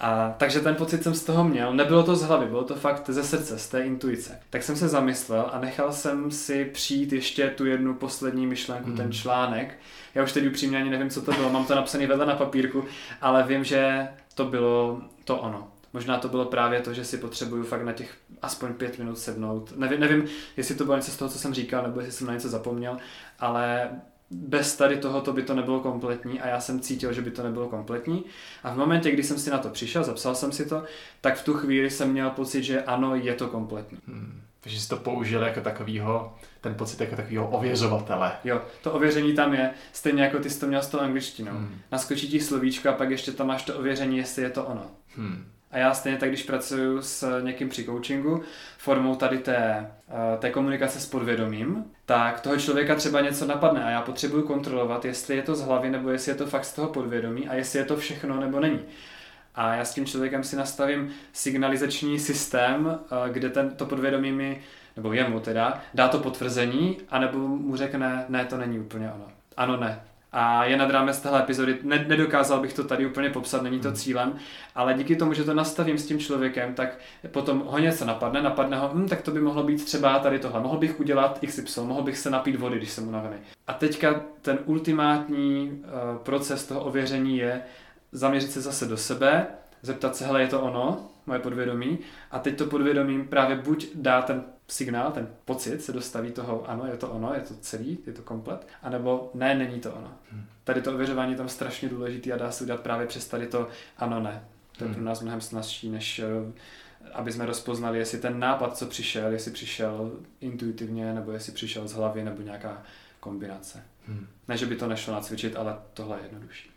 A, 0.00 0.34
takže 0.38 0.60
ten 0.60 0.74
pocit 0.74 1.02
jsem 1.02 1.14
z 1.14 1.24
toho 1.24 1.44
měl. 1.44 1.74
Nebylo 1.74 2.02
to 2.02 2.16
z 2.16 2.22
hlavy, 2.22 2.46
bylo 2.46 2.64
to 2.64 2.74
fakt 2.74 3.10
ze 3.10 3.24
srdce, 3.24 3.58
z 3.58 3.68
té 3.68 3.82
intuice. 3.82 4.38
Tak 4.50 4.62
jsem 4.62 4.76
se 4.76 4.88
zamyslel 4.88 5.50
a 5.52 5.60
nechal 5.60 5.92
jsem 5.92 6.30
si 6.30 6.64
přijít 6.64 7.12
ještě 7.12 7.48
tu 7.48 7.66
jednu 7.66 7.94
poslední 7.94 8.46
myšlenku, 8.46 8.90
mm. 8.90 8.96
ten 8.96 9.04
hmm. 9.04 9.12
článek. 9.12 9.78
Já 10.14 10.22
už 10.22 10.32
teď 10.32 10.46
upřímně 10.46 10.78
ani 10.78 10.90
nevím, 10.90 11.10
co 11.10 11.22
to 11.22 11.32
bylo, 11.32 11.50
mám 11.50 11.66
to 11.66 11.74
napsané 11.74 12.06
vedle 12.06 12.26
na 12.26 12.36
papírku, 12.36 12.84
ale 13.20 13.42
vím, 13.42 13.64
že 13.64 14.08
to 14.34 14.44
bylo 14.44 15.00
to 15.24 15.36
ono. 15.36 15.68
Možná 15.96 16.18
to 16.18 16.28
bylo 16.28 16.44
právě 16.44 16.80
to, 16.80 16.94
že 16.94 17.04
si 17.04 17.18
potřebuju 17.18 17.62
fakt 17.62 17.82
na 17.82 17.92
těch 17.92 18.16
aspoň 18.42 18.74
pět 18.74 18.98
minut 18.98 19.18
sednout. 19.18 19.72
Nevím, 19.76 20.00
nevím, 20.00 20.24
jestli 20.56 20.74
to 20.74 20.84
bylo 20.84 20.96
něco 20.96 21.10
z 21.10 21.16
toho, 21.16 21.28
co 21.28 21.38
jsem 21.38 21.54
říkal, 21.54 21.82
nebo 21.82 22.00
jestli 22.00 22.12
jsem 22.12 22.26
na 22.26 22.32
něco 22.32 22.48
zapomněl, 22.48 22.96
ale 23.38 23.90
bez 24.30 24.76
tady 24.76 24.96
tohoto 24.96 25.32
by 25.32 25.42
to 25.42 25.54
nebylo 25.54 25.80
kompletní 25.80 26.40
a 26.40 26.48
já 26.48 26.60
jsem 26.60 26.80
cítil, 26.80 27.12
že 27.12 27.22
by 27.22 27.30
to 27.30 27.42
nebylo 27.42 27.68
kompletní. 27.68 28.24
A 28.62 28.74
v 28.74 28.78
momentě, 28.78 29.10
kdy 29.10 29.22
jsem 29.22 29.38
si 29.38 29.50
na 29.50 29.58
to 29.58 29.68
přišel, 29.68 30.04
zapsal 30.04 30.34
jsem 30.34 30.52
si 30.52 30.66
to, 30.66 30.82
tak 31.20 31.36
v 31.36 31.44
tu 31.44 31.54
chvíli 31.54 31.90
jsem 31.90 32.12
měl 32.12 32.30
pocit, 32.30 32.62
že 32.62 32.82
ano, 32.82 33.14
je 33.14 33.34
to 33.34 33.48
kompletní. 33.48 33.98
Hmm. 34.08 34.40
Takže 34.60 34.80
jsi 34.80 34.88
to 34.88 34.96
použil 34.96 35.42
jako 35.42 35.60
takovýho, 35.60 36.36
ten 36.60 36.74
pocit 36.74 37.00
jako 37.00 37.16
takového 37.16 37.48
ověřovatele. 37.48 38.32
Jo, 38.44 38.62
to 38.82 38.92
ověření 38.92 39.34
tam 39.34 39.54
je, 39.54 39.70
stejně 39.92 40.22
jako 40.22 40.38
ty 40.38 40.50
jsi 40.50 40.60
to 40.60 40.66
měl 40.66 40.82
s 40.82 40.88
tou 40.88 40.98
angličtinou. 40.98 41.52
Hmm. 41.52 41.78
Naskočí 41.92 42.28
ti 42.28 42.40
slovíčko 42.40 42.88
a 42.88 42.92
pak 42.92 43.10
ještě 43.10 43.32
tam 43.32 43.46
máš 43.46 43.62
to 43.62 43.78
ověření, 43.78 44.18
jestli 44.18 44.42
je 44.42 44.50
to 44.50 44.64
ono. 44.64 44.86
Hmm. 45.16 45.55
A 45.70 45.78
já 45.78 45.94
stejně 45.94 46.18
tak, 46.18 46.28
když 46.28 46.42
pracuji 46.42 47.02
s 47.02 47.40
někým 47.40 47.68
při 47.68 47.84
coachingu, 47.84 48.42
formou 48.78 49.14
tady 49.16 49.38
té, 49.38 49.56
eh, 50.08 50.38
té 50.38 50.50
komunikace 50.50 51.00
s 51.00 51.06
podvědomím, 51.06 51.84
tak 52.06 52.40
toho 52.40 52.56
člověka 52.56 52.94
třeba 52.94 53.20
něco 53.20 53.46
napadne 53.46 53.84
a 53.84 53.90
já 53.90 54.02
potřebuji 54.02 54.42
kontrolovat, 54.42 55.04
jestli 55.04 55.36
je 55.36 55.42
to 55.42 55.54
z 55.54 55.62
hlavy 55.62 55.90
nebo 55.90 56.10
jestli 56.10 56.32
je 56.32 56.36
to 56.36 56.46
fakt 56.46 56.64
z 56.64 56.72
toho 56.72 56.88
podvědomí 56.88 57.48
a 57.48 57.54
jestli 57.54 57.78
je 57.78 57.84
to 57.84 57.96
všechno 57.96 58.40
nebo 58.40 58.60
není. 58.60 58.80
A 59.54 59.74
já 59.74 59.84
s 59.84 59.94
tím 59.94 60.06
člověkem 60.06 60.44
si 60.44 60.56
nastavím 60.56 61.10
signalizační 61.32 62.18
systém, 62.18 62.98
eh, 63.04 63.32
kde 63.32 63.50
ten, 63.50 63.70
to 63.70 63.86
podvědomí 63.86 64.32
mi, 64.32 64.62
nebo 64.96 65.12
jemu 65.12 65.40
teda, 65.40 65.82
dá 65.94 66.08
to 66.08 66.18
potvrzení, 66.18 66.98
anebo 67.08 67.38
mu 67.38 67.76
řekne, 67.76 68.24
ne, 68.28 68.44
to 68.44 68.56
není 68.56 68.78
úplně 68.78 69.12
ono. 69.12 69.26
Ano, 69.56 69.76
ne, 69.76 70.00
a 70.38 70.64
je 70.64 70.76
nad 70.76 70.90
rámec 70.90 71.20
téhle 71.20 71.40
epizody. 71.40 71.78
Ne, 71.82 72.04
nedokázal 72.08 72.60
bych 72.60 72.72
to 72.72 72.84
tady 72.84 73.06
úplně 73.06 73.30
popsat, 73.30 73.62
není 73.62 73.80
to 73.80 73.88
hmm. 73.88 73.96
cílem, 73.96 74.36
ale 74.74 74.94
díky 74.94 75.16
tomu, 75.16 75.32
že 75.32 75.44
to 75.44 75.54
nastavím 75.54 75.98
s 75.98 76.06
tím 76.06 76.18
člověkem, 76.18 76.74
tak 76.74 76.98
potom 77.28 77.62
ho 77.66 77.78
něco 77.78 78.04
napadne, 78.04 78.42
napadne 78.42 78.76
ho, 78.76 78.90
hm, 78.94 79.08
tak 79.08 79.22
to 79.22 79.30
by 79.30 79.40
mohlo 79.40 79.62
být 79.62 79.84
třeba 79.84 80.18
tady 80.18 80.38
tohle, 80.38 80.60
mohl 80.60 80.78
bych 80.78 81.00
udělat 81.00 81.38
XY, 81.46 81.80
mohl 81.80 82.02
bych 82.02 82.18
se 82.18 82.30
napít 82.30 82.56
vody, 82.56 82.76
když 82.76 82.90
jsem 82.90 83.08
unavený. 83.08 83.36
A 83.66 83.72
teďka 83.72 84.20
ten 84.42 84.58
ultimátní 84.64 85.70
uh, 85.70 86.18
proces 86.18 86.66
toho 86.66 86.80
ověření 86.80 87.38
je 87.38 87.62
zaměřit 88.12 88.52
se 88.52 88.60
zase 88.60 88.86
do 88.86 88.96
sebe, 88.96 89.46
zeptat 89.82 90.16
se, 90.16 90.26
hele, 90.26 90.40
je 90.40 90.48
to 90.48 90.60
ono, 90.60 91.08
moje 91.26 91.40
podvědomí, 91.40 91.98
a 92.30 92.38
teď 92.38 92.58
to 92.58 92.66
podvědomím 92.66 93.28
právě 93.28 93.56
buď 93.56 93.86
dá 93.94 94.22
ten 94.22 94.44
signál, 94.68 95.12
ten 95.12 95.28
pocit 95.44 95.82
se 95.82 95.92
dostaví 95.92 96.32
toho, 96.32 96.70
ano, 96.70 96.86
je 96.86 96.96
to 96.96 97.10
ono, 97.10 97.34
je 97.34 97.40
to 97.40 97.54
celý, 97.54 97.98
je 98.06 98.12
to 98.12 98.22
komplet, 98.22 98.68
anebo 98.82 99.30
ne, 99.34 99.54
není 99.54 99.80
to 99.80 99.92
ono. 99.92 100.12
Hmm. 100.30 100.44
Tady 100.64 100.82
to 100.82 100.94
ověřování 100.94 101.32
je 101.32 101.36
tam 101.36 101.48
strašně 101.48 101.88
důležité 101.88 102.32
a 102.32 102.36
dá 102.36 102.50
se 102.50 102.64
udělat 102.64 102.80
právě 102.80 103.06
přes 103.06 103.28
tady 103.28 103.46
to 103.46 103.68
ano, 103.98 104.20
ne. 104.20 104.44
To 104.78 104.84
je 104.84 104.88
hmm. 104.88 104.94
pro 104.94 105.04
nás 105.04 105.20
mnohem 105.20 105.40
snazší, 105.40 105.90
než 105.90 106.18
eh, 106.18 106.52
aby 107.12 107.32
jsme 107.32 107.46
rozpoznali, 107.46 107.98
jestli 107.98 108.18
ten 108.18 108.38
nápad, 108.38 108.76
co 108.76 108.86
přišel, 108.86 109.32
jestli 109.32 109.50
přišel 109.50 110.12
intuitivně, 110.40 111.14
nebo 111.14 111.32
jestli 111.32 111.52
přišel 111.52 111.88
z 111.88 111.92
hlavy, 111.92 112.24
nebo 112.24 112.42
nějaká 112.42 112.82
kombinace. 113.20 113.82
Hmm. 114.06 114.26
Ne, 114.48 114.56
že 114.56 114.66
by 114.66 114.76
to 114.76 114.88
nešlo 114.88 115.14
nacvičit, 115.14 115.56
ale 115.56 115.76
tohle 115.94 116.16
je 116.16 116.22
jednodušší. 116.22 116.70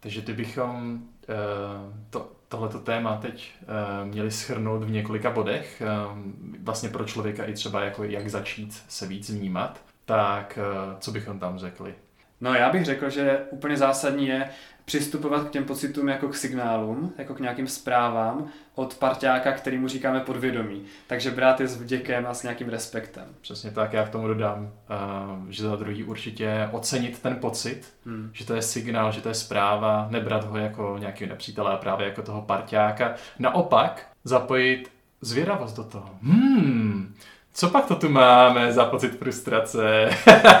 Takže 0.00 0.20
kdybychom 0.20 0.94
uh, 0.94 1.94
to, 2.10 2.32
tohleto 2.52 2.78
téma 2.78 3.18
teď 3.22 3.52
uh, 3.62 4.08
měli 4.08 4.30
schrnout 4.30 4.84
v 4.84 4.90
několika 4.90 5.30
bodech, 5.30 5.82
uh, 5.82 6.18
vlastně 6.62 6.88
pro 6.88 7.04
člověka 7.04 7.44
i 7.44 7.52
třeba 7.52 7.84
jako 7.84 8.04
jak 8.04 8.28
začít 8.28 8.82
se 8.88 9.06
víc 9.06 9.30
vnímat, 9.30 9.80
tak 10.04 10.58
uh, 10.58 10.98
co 10.98 11.12
bychom 11.12 11.38
tam 11.38 11.58
řekli? 11.58 11.94
No 12.40 12.54
já 12.54 12.70
bych 12.70 12.84
řekl, 12.84 13.10
že 13.10 13.40
úplně 13.50 13.76
zásadní 13.76 14.26
je 14.26 14.48
přistupovat 14.84 15.48
k 15.48 15.50
těm 15.50 15.64
pocitům 15.64 16.08
jako 16.08 16.28
k 16.28 16.36
signálům, 16.36 17.12
jako 17.18 17.34
k 17.34 17.40
nějakým 17.40 17.66
zprávám 17.66 18.48
od 18.74 18.94
parťáka, 18.94 19.52
který 19.52 19.78
mu 19.78 19.88
říkáme 19.88 20.20
podvědomí. 20.20 20.82
Takže 21.06 21.30
brát 21.30 21.60
je 21.60 21.68
s 21.68 21.82
vděkem 21.82 22.26
a 22.26 22.34
s 22.34 22.42
nějakým 22.42 22.68
respektem. 22.68 23.24
Přesně 23.40 23.70
tak, 23.70 23.92
já 23.92 24.06
k 24.06 24.10
tomu 24.10 24.26
dodám, 24.28 24.62
uh, 24.62 25.50
že 25.50 25.62
za 25.62 25.76
druhý 25.76 26.04
určitě 26.04 26.68
ocenit 26.72 27.22
ten 27.22 27.36
pocit, 27.36 27.94
hmm. 28.06 28.30
že 28.32 28.46
to 28.46 28.54
je 28.54 28.62
signál, 28.62 29.12
že 29.12 29.20
to 29.20 29.28
je 29.28 29.34
zpráva, 29.34 30.06
nebrat 30.10 30.44
ho 30.44 30.58
jako 30.58 30.96
nějaký 30.98 31.26
nepřítel, 31.26 31.66
ale 31.68 31.76
právě 31.76 32.06
jako 32.06 32.22
toho 32.22 32.42
parťáka. 32.42 33.14
Naopak 33.38 34.06
zapojit 34.24 34.90
zvědavost 35.20 35.76
do 35.76 35.84
toho. 35.84 36.10
Hmm, 36.22 37.14
co 37.54 37.68
pak 37.68 37.86
to 37.86 37.94
tu 37.94 38.08
máme 38.08 38.72
za 38.72 38.84
pocit 38.84 39.18
frustrace? 39.18 40.10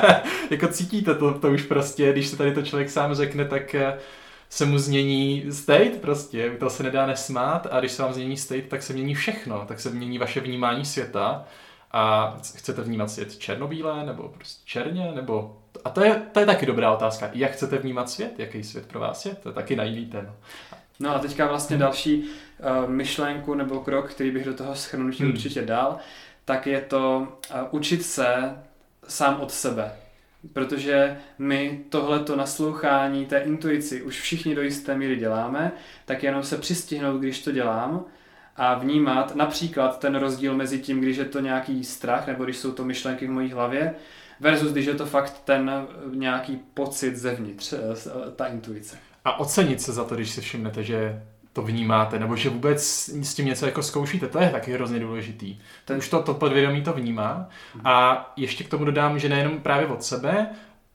jako 0.50 0.68
cítíte 0.68 1.14
to, 1.14 1.38
to 1.38 1.50
už 1.50 1.62
prostě, 1.62 2.12
když 2.12 2.26
se 2.26 2.36
tady 2.36 2.54
to 2.54 2.62
člověk 2.62 2.90
sám 2.90 3.14
řekne, 3.14 3.44
tak 3.44 3.74
eh, 3.74 3.98
se 4.48 4.64
mu 4.64 4.78
změní 4.78 5.44
state 5.50 6.00
prostě, 6.00 6.50
to 6.60 6.70
se 6.70 6.82
nedá 6.82 7.06
nesmát 7.06 7.66
a 7.70 7.80
když 7.80 7.92
se 7.92 8.02
vám 8.02 8.12
změní 8.12 8.36
state, 8.36 8.68
tak 8.68 8.82
se 8.82 8.92
mění 8.92 9.14
všechno, 9.14 9.64
tak 9.68 9.80
se 9.80 9.90
mění 9.90 10.18
vaše 10.18 10.40
vnímání 10.40 10.84
světa 10.84 11.44
a 11.92 12.36
chcete 12.56 12.82
vnímat 12.82 13.10
svět 13.10 13.38
černobílé 13.38 14.06
nebo 14.06 14.28
prostě 14.28 14.62
černě, 14.64 15.12
nebo... 15.14 15.58
A 15.84 15.90
to 15.90 16.04
je, 16.04 16.22
to 16.32 16.40
je 16.40 16.46
taky 16.46 16.66
dobrá 16.66 16.92
otázka. 16.92 17.30
Jak 17.32 17.52
chcete 17.52 17.78
vnímat 17.78 18.10
svět? 18.10 18.38
Jaký 18.38 18.64
svět 18.64 18.86
pro 18.86 19.00
vás 19.00 19.26
je? 19.26 19.34
To 19.34 19.48
je 19.48 19.52
taky 19.52 19.76
na 19.76 19.84
jiný 19.84 20.06
téma. 20.06 20.34
No 21.00 21.16
a 21.16 21.18
teďka 21.18 21.46
vlastně 21.46 21.78
další 21.78 22.22
uh, 22.22 22.90
myšlenku 22.90 23.54
nebo 23.54 23.80
krok, 23.80 24.10
který 24.10 24.30
bych 24.30 24.44
do 24.44 24.54
toho 24.54 24.74
schrnutí 24.74 25.22
hmm. 25.22 25.32
určitě 25.32 25.62
dal, 25.62 25.98
tak 26.44 26.66
je 26.66 26.80
to 26.80 27.28
uh, 27.54 27.60
učit 27.70 28.02
se 28.02 28.56
sám 29.08 29.40
od 29.40 29.50
sebe. 29.50 29.92
Protože 30.52 31.18
my 31.38 31.80
tohleto 31.88 32.36
naslouchání 32.36 33.26
té 33.26 33.38
intuici 33.38 34.02
už 34.02 34.20
všichni 34.20 34.54
do 34.54 34.62
jisté 34.62 34.96
míry 34.96 35.16
děláme, 35.16 35.72
tak 36.04 36.22
jenom 36.22 36.42
se 36.42 36.58
přistihnout, 36.58 37.20
když 37.20 37.42
to 37.42 37.52
dělám 37.52 38.04
a 38.56 38.74
vnímat 38.74 39.34
například 39.36 39.98
ten 39.98 40.14
rozdíl 40.14 40.54
mezi 40.54 40.78
tím, 40.78 41.00
když 41.00 41.16
je 41.16 41.24
to 41.24 41.40
nějaký 41.40 41.84
strach 41.84 42.26
nebo 42.26 42.44
když 42.44 42.56
jsou 42.56 42.72
to 42.72 42.84
myšlenky 42.84 43.26
v 43.26 43.30
mojí 43.30 43.52
hlavě, 43.52 43.94
versus 44.40 44.72
když 44.72 44.86
je 44.86 44.94
to 44.94 45.06
fakt 45.06 45.42
ten 45.44 45.70
nějaký 46.14 46.60
pocit 46.74 47.16
zevnitř, 47.16 47.72
eh, 47.72 47.78
ta 48.36 48.46
intuice. 48.46 48.96
A 49.24 49.40
ocenit 49.40 49.80
se 49.80 49.92
za 49.92 50.04
to, 50.04 50.14
když 50.14 50.30
si 50.30 50.40
všimnete, 50.40 50.82
že 50.82 51.22
to 51.52 51.62
vnímáte, 51.62 52.18
nebo 52.18 52.36
že 52.36 52.50
vůbec 52.50 52.82
s 53.22 53.34
tím 53.34 53.46
něco 53.46 53.66
jako 53.66 53.82
zkoušíte, 53.82 54.28
to 54.28 54.38
je 54.38 54.50
taky 54.50 54.72
hrozně 54.72 55.00
důležitý. 55.00 55.58
Ten 55.84 55.98
už 55.98 56.08
to, 56.08 56.22
to 56.22 56.34
podvědomí 56.34 56.82
to 56.82 56.92
vnímá. 56.92 57.48
Mhm. 57.74 57.86
A 57.86 58.32
ještě 58.36 58.64
k 58.64 58.68
tomu 58.68 58.84
dodám, 58.84 59.18
že 59.18 59.28
nejenom 59.28 59.60
právě 59.60 59.86
od 59.86 60.02
sebe, 60.02 60.46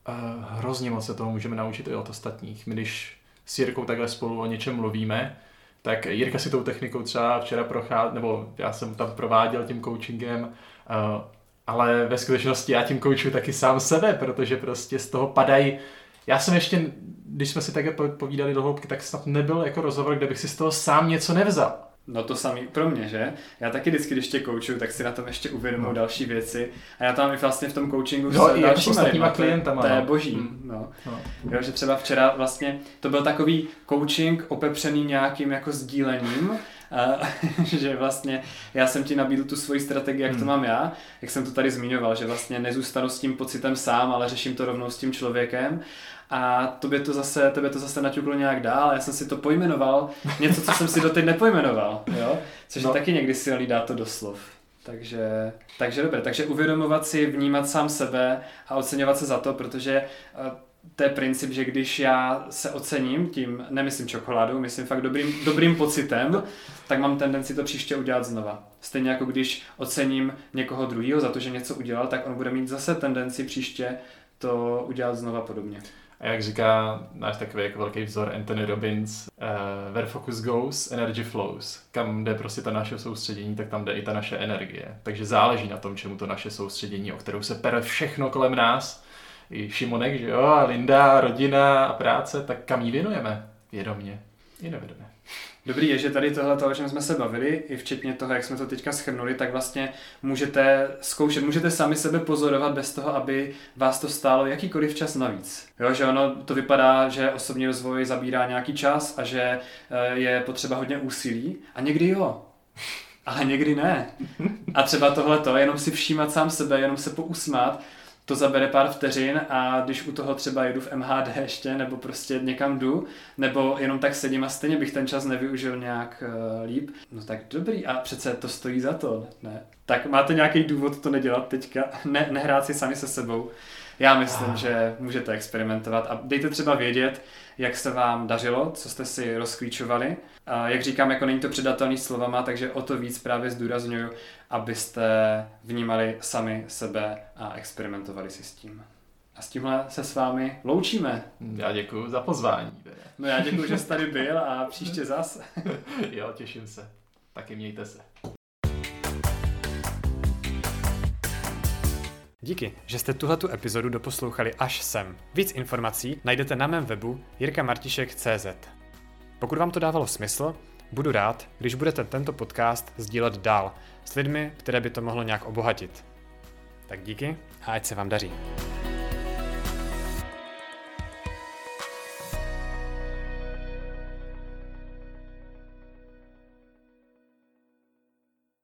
uh, 0.07 0.15
hrozně 0.49 0.91
moc 0.91 1.05
se 1.05 1.13
toho 1.13 1.31
můžeme 1.31 1.55
naučit 1.55 1.87
i 1.87 1.95
od 1.95 2.09
ostatních. 2.09 2.67
My 2.67 2.73
když 2.73 3.17
s 3.45 3.59
Jirkou 3.59 3.85
takhle 3.85 4.07
spolu 4.07 4.39
o 4.39 4.45
něčem 4.45 4.75
mluvíme, 4.75 5.37
tak 5.81 6.05
Jirka 6.05 6.39
si 6.39 6.49
tou 6.49 6.63
technikou 6.63 7.01
třeba 7.01 7.39
včera 7.39 7.63
procházel, 7.63 8.13
nebo 8.13 8.53
já 8.57 8.73
jsem 8.73 8.95
tam 8.95 9.11
prováděl 9.11 9.63
tím 9.63 9.83
coachingem, 9.83 10.43
uh, 10.43 11.21
ale 11.67 12.05
ve 12.05 12.17
skutečnosti 12.17 12.71
já 12.71 12.83
tím 12.83 12.99
koučuji 12.99 13.31
taky 13.31 13.53
sám 13.53 13.79
sebe, 13.79 14.13
protože 14.13 14.57
prostě 14.57 14.99
z 14.99 15.09
toho 15.09 15.27
padají 15.27 15.79
já 16.27 16.39
jsem 16.39 16.53
ještě, 16.53 16.91
když 17.27 17.49
jsme 17.49 17.61
si 17.61 17.71
také 17.71 17.91
povídali 18.17 18.53
do 18.53 18.61
hloubky, 18.61 18.87
tak 18.87 19.01
snad 19.01 19.25
nebyl 19.25 19.61
jako 19.61 19.81
rozhovor, 19.81 20.15
kde 20.15 20.27
bych 20.27 20.39
si 20.39 20.47
z 20.47 20.55
toho 20.55 20.71
sám 20.71 21.09
něco 21.09 21.33
nevzal. 21.33 21.87
No 22.07 22.23
to 22.23 22.35
samý 22.35 22.67
pro 22.67 22.89
mě, 22.89 23.07
že? 23.07 23.33
Já 23.59 23.69
taky 23.69 23.89
vždycky, 23.89 24.13
když 24.13 24.27
tě 24.27 24.39
koučuju, 24.39 24.79
tak 24.79 24.91
si 24.91 25.03
na 25.03 25.11
tom 25.11 25.27
ještě 25.27 25.49
uvědomuji 25.49 25.87
no. 25.87 25.93
další 25.93 26.25
věci. 26.25 26.69
A 26.99 27.03
já 27.03 27.13
tam 27.13 27.33
i 27.33 27.37
vlastně 27.37 27.67
v 27.67 27.73
tom 27.73 27.91
coachingu 27.91 28.31
no, 28.31 28.49
s 28.49 28.61
dalšíma 28.61 29.01
lidma, 29.01 29.29
klientama. 29.29 29.81
To 29.81 29.87
je, 29.87 29.95
no. 29.95 30.05
boží. 30.05 30.35
Hmm. 30.35 30.61
No. 30.63 30.89
No. 31.05 31.19
Jo, 31.51 31.61
že 31.61 31.71
třeba 31.71 31.95
včera 31.95 32.33
vlastně 32.37 32.79
to 32.99 33.09
byl 33.09 33.23
takový 33.23 33.67
coaching 33.89 34.45
opepřený 34.47 35.03
nějakým 35.03 35.51
jako 35.51 35.71
sdílením, 35.71 36.51
že 37.65 37.95
vlastně 37.95 38.41
já 38.73 38.87
jsem 38.87 39.03
ti 39.03 39.15
nabídl 39.15 39.43
tu 39.43 39.55
svoji 39.55 39.79
strategii, 39.79 40.21
jak 40.21 40.31
hmm. 40.31 40.39
to 40.39 40.45
mám 40.45 40.63
já, 40.63 40.91
jak 41.21 41.31
jsem 41.31 41.45
to 41.45 41.51
tady 41.51 41.71
zmiňoval, 41.71 42.15
že 42.15 42.25
vlastně 42.25 42.59
nezůstanu 42.59 43.09
s 43.09 43.19
tím 43.19 43.37
pocitem 43.37 43.75
sám, 43.75 44.11
ale 44.11 44.29
řeším 44.29 44.55
to 44.55 44.65
rovnou 44.65 44.89
s 44.89 44.97
tím 44.97 45.13
člověkem 45.13 45.81
a 46.29 46.67
tobě 46.67 46.99
to 46.99 47.13
zase, 47.13 47.51
tebe 47.51 47.69
to 47.69 47.79
zase 47.79 48.01
naťuklo 48.01 48.33
nějak 48.33 48.61
dál, 48.61 48.91
já 48.93 48.99
jsem 48.99 49.13
si 49.13 49.27
to 49.27 49.37
pojmenoval, 49.37 50.09
něco, 50.39 50.61
co 50.61 50.71
jsem 50.71 50.87
si 50.87 51.01
doteď 51.01 51.25
nepojmenoval, 51.25 52.03
jo? 52.19 52.39
což 52.67 52.83
no. 52.83 52.89
je 52.89 52.93
taky 52.93 53.13
někdy 53.13 53.33
silný 53.33 53.67
dát 53.67 53.85
to 53.85 53.93
do 53.93 54.05
slov. 54.05 54.39
Takže, 54.83 55.53
takže 55.79 56.03
dobré, 56.03 56.21
takže 56.21 56.45
uvědomovat 56.45 57.07
si, 57.07 57.25
vnímat 57.25 57.69
sám 57.69 57.89
sebe 57.89 58.41
a 58.67 58.75
oceňovat 58.75 59.17
se 59.17 59.25
za 59.25 59.37
to, 59.37 59.53
protože 59.53 60.03
eh, 60.35 60.51
to 60.95 61.03
je 61.03 61.09
princip, 61.09 61.51
že 61.51 61.65
když 61.65 61.99
já 61.99 62.47
se 62.49 62.71
ocením, 62.71 63.29
tím 63.29 63.65
nemyslím 63.69 64.07
čokoládou, 64.07 64.59
myslím 64.59 64.85
fakt 64.85 65.01
dobrým, 65.01 65.45
dobrým 65.45 65.75
pocitem, 65.75 66.43
tak 66.87 66.99
mám 66.99 67.17
tendenci 67.17 67.55
to 67.55 67.63
příště 67.63 67.95
udělat 67.95 68.25
znova. 68.25 68.63
Stejně 68.81 69.09
jako 69.09 69.25
když 69.25 69.63
ocením 69.77 70.33
někoho 70.53 70.85
druhého 70.85 71.19
za 71.19 71.29
to, 71.29 71.39
že 71.39 71.49
něco 71.49 71.75
udělal, 71.75 72.07
tak 72.07 72.27
on 72.27 72.33
bude 72.33 72.51
mít 72.51 72.67
zase 72.67 72.95
tendenci 72.95 73.43
příště 73.43 73.97
to 74.37 74.83
udělat 74.87 75.15
znova 75.15 75.41
podobně. 75.41 75.79
A 76.19 76.27
jak 76.27 76.43
říká 76.43 76.99
náš 77.13 77.37
takový 77.37 77.63
jako 77.63 77.79
velký 77.79 78.03
vzor 78.03 78.31
Anthony 78.35 78.65
Robbins, 78.65 79.27
uh, 79.27 79.93
where 79.93 80.07
focus 80.07 80.41
goes, 80.41 80.91
energy 80.91 81.23
flows. 81.23 81.81
Kam 81.91 82.23
jde 82.23 82.33
prostě 82.33 82.61
ta 82.61 82.71
naše 82.71 82.99
soustředění, 82.99 83.55
tak 83.55 83.67
tam 83.67 83.85
jde 83.85 83.93
i 83.93 84.01
ta 84.01 84.13
naše 84.13 84.37
energie. 84.37 84.97
Takže 85.03 85.25
záleží 85.25 85.67
na 85.67 85.77
tom, 85.77 85.95
čemu 85.95 86.17
to 86.17 86.27
naše 86.27 86.51
soustředění, 86.51 87.11
o 87.11 87.17
kterou 87.17 87.41
se 87.41 87.55
pere 87.55 87.81
všechno 87.81 88.29
kolem 88.29 88.55
nás, 88.55 89.06
i 89.51 89.69
Šimonek, 89.71 90.19
že 90.19 90.29
jo, 90.29 90.41
a 90.41 90.63
Linda, 90.63 91.21
rodina 91.21 91.85
a 91.85 91.93
práce, 91.93 92.43
tak 92.43 92.57
kam 92.65 92.81
ji 92.81 92.91
věnujeme? 92.91 93.49
Vědomě 93.71 94.19
i 94.61 94.69
nevědomě. 94.69 95.05
Dobrý 95.65 95.87
je, 95.87 95.97
že 95.97 96.09
tady 96.09 96.31
tohle, 96.31 96.55
o 96.55 96.73
čem 96.73 96.89
jsme 96.89 97.01
se 97.01 97.15
bavili, 97.15 97.63
i 97.67 97.77
včetně 97.77 98.13
toho, 98.13 98.33
jak 98.33 98.43
jsme 98.43 98.57
to 98.57 98.67
teďka 98.67 98.91
schrnuli, 98.91 99.35
tak 99.35 99.51
vlastně 99.51 99.93
můžete 100.21 100.91
zkoušet, 101.01 101.43
můžete 101.43 101.71
sami 101.71 101.95
sebe 101.95 102.19
pozorovat 102.19 102.73
bez 102.73 102.93
toho, 102.93 103.15
aby 103.15 103.55
vás 103.75 103.99
to 103.99 104.09
stálo 104.09 104.45
jakýkoliv 104.45 104.95
čas 104.95 105.15
navíc. 105.15 105.67
Jo, 105.79 105.93
že 105.93 106.05
ono 106.05 106.35
to 106.35 106.55
vypadá, 106.55 107.09
že 107.09 107.31
osobní 107.31 107.67
rozvoj 107.67 108.05
zabírá 108.05 108.47
nějaký 108.47 108.73
čas 108.73 109.17
a 109.17 109.23
že 109.23 109.41
eh, 109.41 110.19
je 110.19 110.41
potřeba 110.45 110.75
hodně 110.75 110.97
úsilí 110.97 111.57
a 111.75 111.81
někdy 111.81 112.07
jo, 112.07 112.45
ale 113.25 113.45
někdy 113.45 113.75
ne. 113.75 114.09
A 114.73 114.83
třeba 114.83 115.11
tohle 115.11 115.39
to, 115.39 115.57
jenom 115.57 115.77
si 115.77 115.91
všímat 115.91 116.31
sám 116.31 116.49
sebe, 116.49 116.79
jenom 116.79 116.97
se 116.97 117.09
pousmát, 117.09 117.81
to 118.27 118.35
zabere 118.35 118.67
pár 118.67 118.89
vteřin 118.89 119.41
a 119.49 119.81
když 119.81 120.07
u 120.07 120.11
toho 120.11 120.35
třeba 120.35 120.65
jedu 120.65 120.81
v 120.81 120.91
MHD 120.91 121.37
ještě, 121.41 121.75
nebo 121.75 121.97
prostě 121.97 122.39
někam 122.43 122.79
jdu, 122.79 123.05
nebo 123.37 123.75
jenom 123.79 123.99
tak 123.99 124.15
sedím 124.15 124.43
a 124.43 124.49
stejně 124.49 124.77
bych 124.77 124.91
ten 124.91 125.07
čas 125.07 125.25
nevyužil 125.25 125.79
nějak 125.79 126.23
uh, 126.27 126.69
líp, 126.69 126.89
no 127.11 127.23
tak 127.23 127.39
dobrý 127.49 127.85
a 127.85 127.93
přece 127.93 128.33
to 128.33 128.49
stojí 128.49 128.79
za 128.79 128.93
to, 128.93 129.27
ne? 129.43 129.61
Tak 129.85 130.05
máte 130.05 130.33
nějaký 130.33 130.63
důvod 130.63 131.01
to 131.01 131.09
nedělat 131.09 131.47
teďka, 131.47 131.83
ne, 132.05 132.27
nehrát 132.31 132.65
si 132.65 132.73
sami 132.73 132.95
se 132.95 133.07
sebou. 133.07 133.49
Já 133.99 134.19
myslím, 134.19 134.55
že 134.55 134.95
můžete 134.99 135.31
experimentovat 135.31 136.07
a 136.09 136.19
dejte 136.23 136.49
třeba 136.49 136.75
vědět, 136.75 137.21
jak 137.57 137.77
se 137.77 137.91
vám 137.91 138.27
dařilo, 138.27 138.71
co 138.71 138.89
jste 138.89 139.05
si 139.05 139.37
rozklíčovali. 139.37 140.17
A 140.47 140.69
jak 140.69 140.81
říkám, 140.83 141.11
jako 141.11 141.25
není 141.25 141.39
to 141.39 141.49
předatelný 141.49 141.97
slovama, 141.97 142.43
takže 142.43 142.71
o 142.71 142.81
to 142.81 142.97
víc 142.97 143.19
právě 143.19 143.51
zdůraznuju, 143.51 144.09
abyste 144.49 145.09
vnímali 145.63 146.17
sami 146.21 146.65
sebe 146.67 147.17
a 147.35 147.53
experimentovali 147.53 148.29
si 148.29 148.43
s 148.43 148.51
tím. 148.51 148.83
A 149.35 149.41
s 149.41 149.49
tímhle 149.49 149.85
se 149.89 150.03
s 150.03 150.15
vámi 150.15 150.59
loučíme. 150.63 151.23
Já 151.55 151.71
děkuji 151.71 152.09
za 152.09 152.21
pozvání. 152.21 152.71
No 153.17 153.27
já 153.27 153.39
děkuji, 153.39 153.67
že 153.67 153.77
jste 153.77 153.87
tady 153.87 154.11
byl 154.11 154.37
a 154.39 154.65
příště 154.69 155.05
zase. 155.05 155.43
jo, 156.11 156.31
těším 156.35 156.67
se. 156.67 156.89
Taky 157.33 157.55
mějte 157.55 157.85
se. 157.85 157.99
Díky, 162.47 162.73
že 162.85 162.99
jste 162.99 163.13
tuhletu 163.13 163.51
epizodu 163.51 163.89
doposlouchali 163.89 164.53
až 164.53 164.81
sem. 164.81 165.15
Víc 165.33 165.51
informací 165.51 166.21
najdete 166.23 166.55
na 166.55 166.67
mém 166.67 166.85
webu 166.85 167.19
jirkamartišek.cz. 167.39 168.47
Pokud 169.39 169.57
vám 169.57 169.71
to 169.71 169.79
dávalo 169.79 170.07
smysl, 170.07 170.55
budu 170.91 171.11
rád, 171.11 171.49
když 171.59 171.75
budete 171.75 172.03
tento 172.03 172.33
podcast 172.33 172.93
sdílet 172.97 173.37
dál 173.37 173.73
s 174.05 174.15
lidmi, 174.15 174.53
které 174.57 174.81
by 174.81 174.89
to 174.89 175.01
mohlo 175.01 175.23
nějak 175.23 175.45
obohatit. 175.45 176.05
Tak 176.87 177.03
díky 177.03 177.37
a 177.65 177.71
ať 177.71 177.85
se 177.85 177.95
vám 177.95 178.09
daří. 178.09 178.31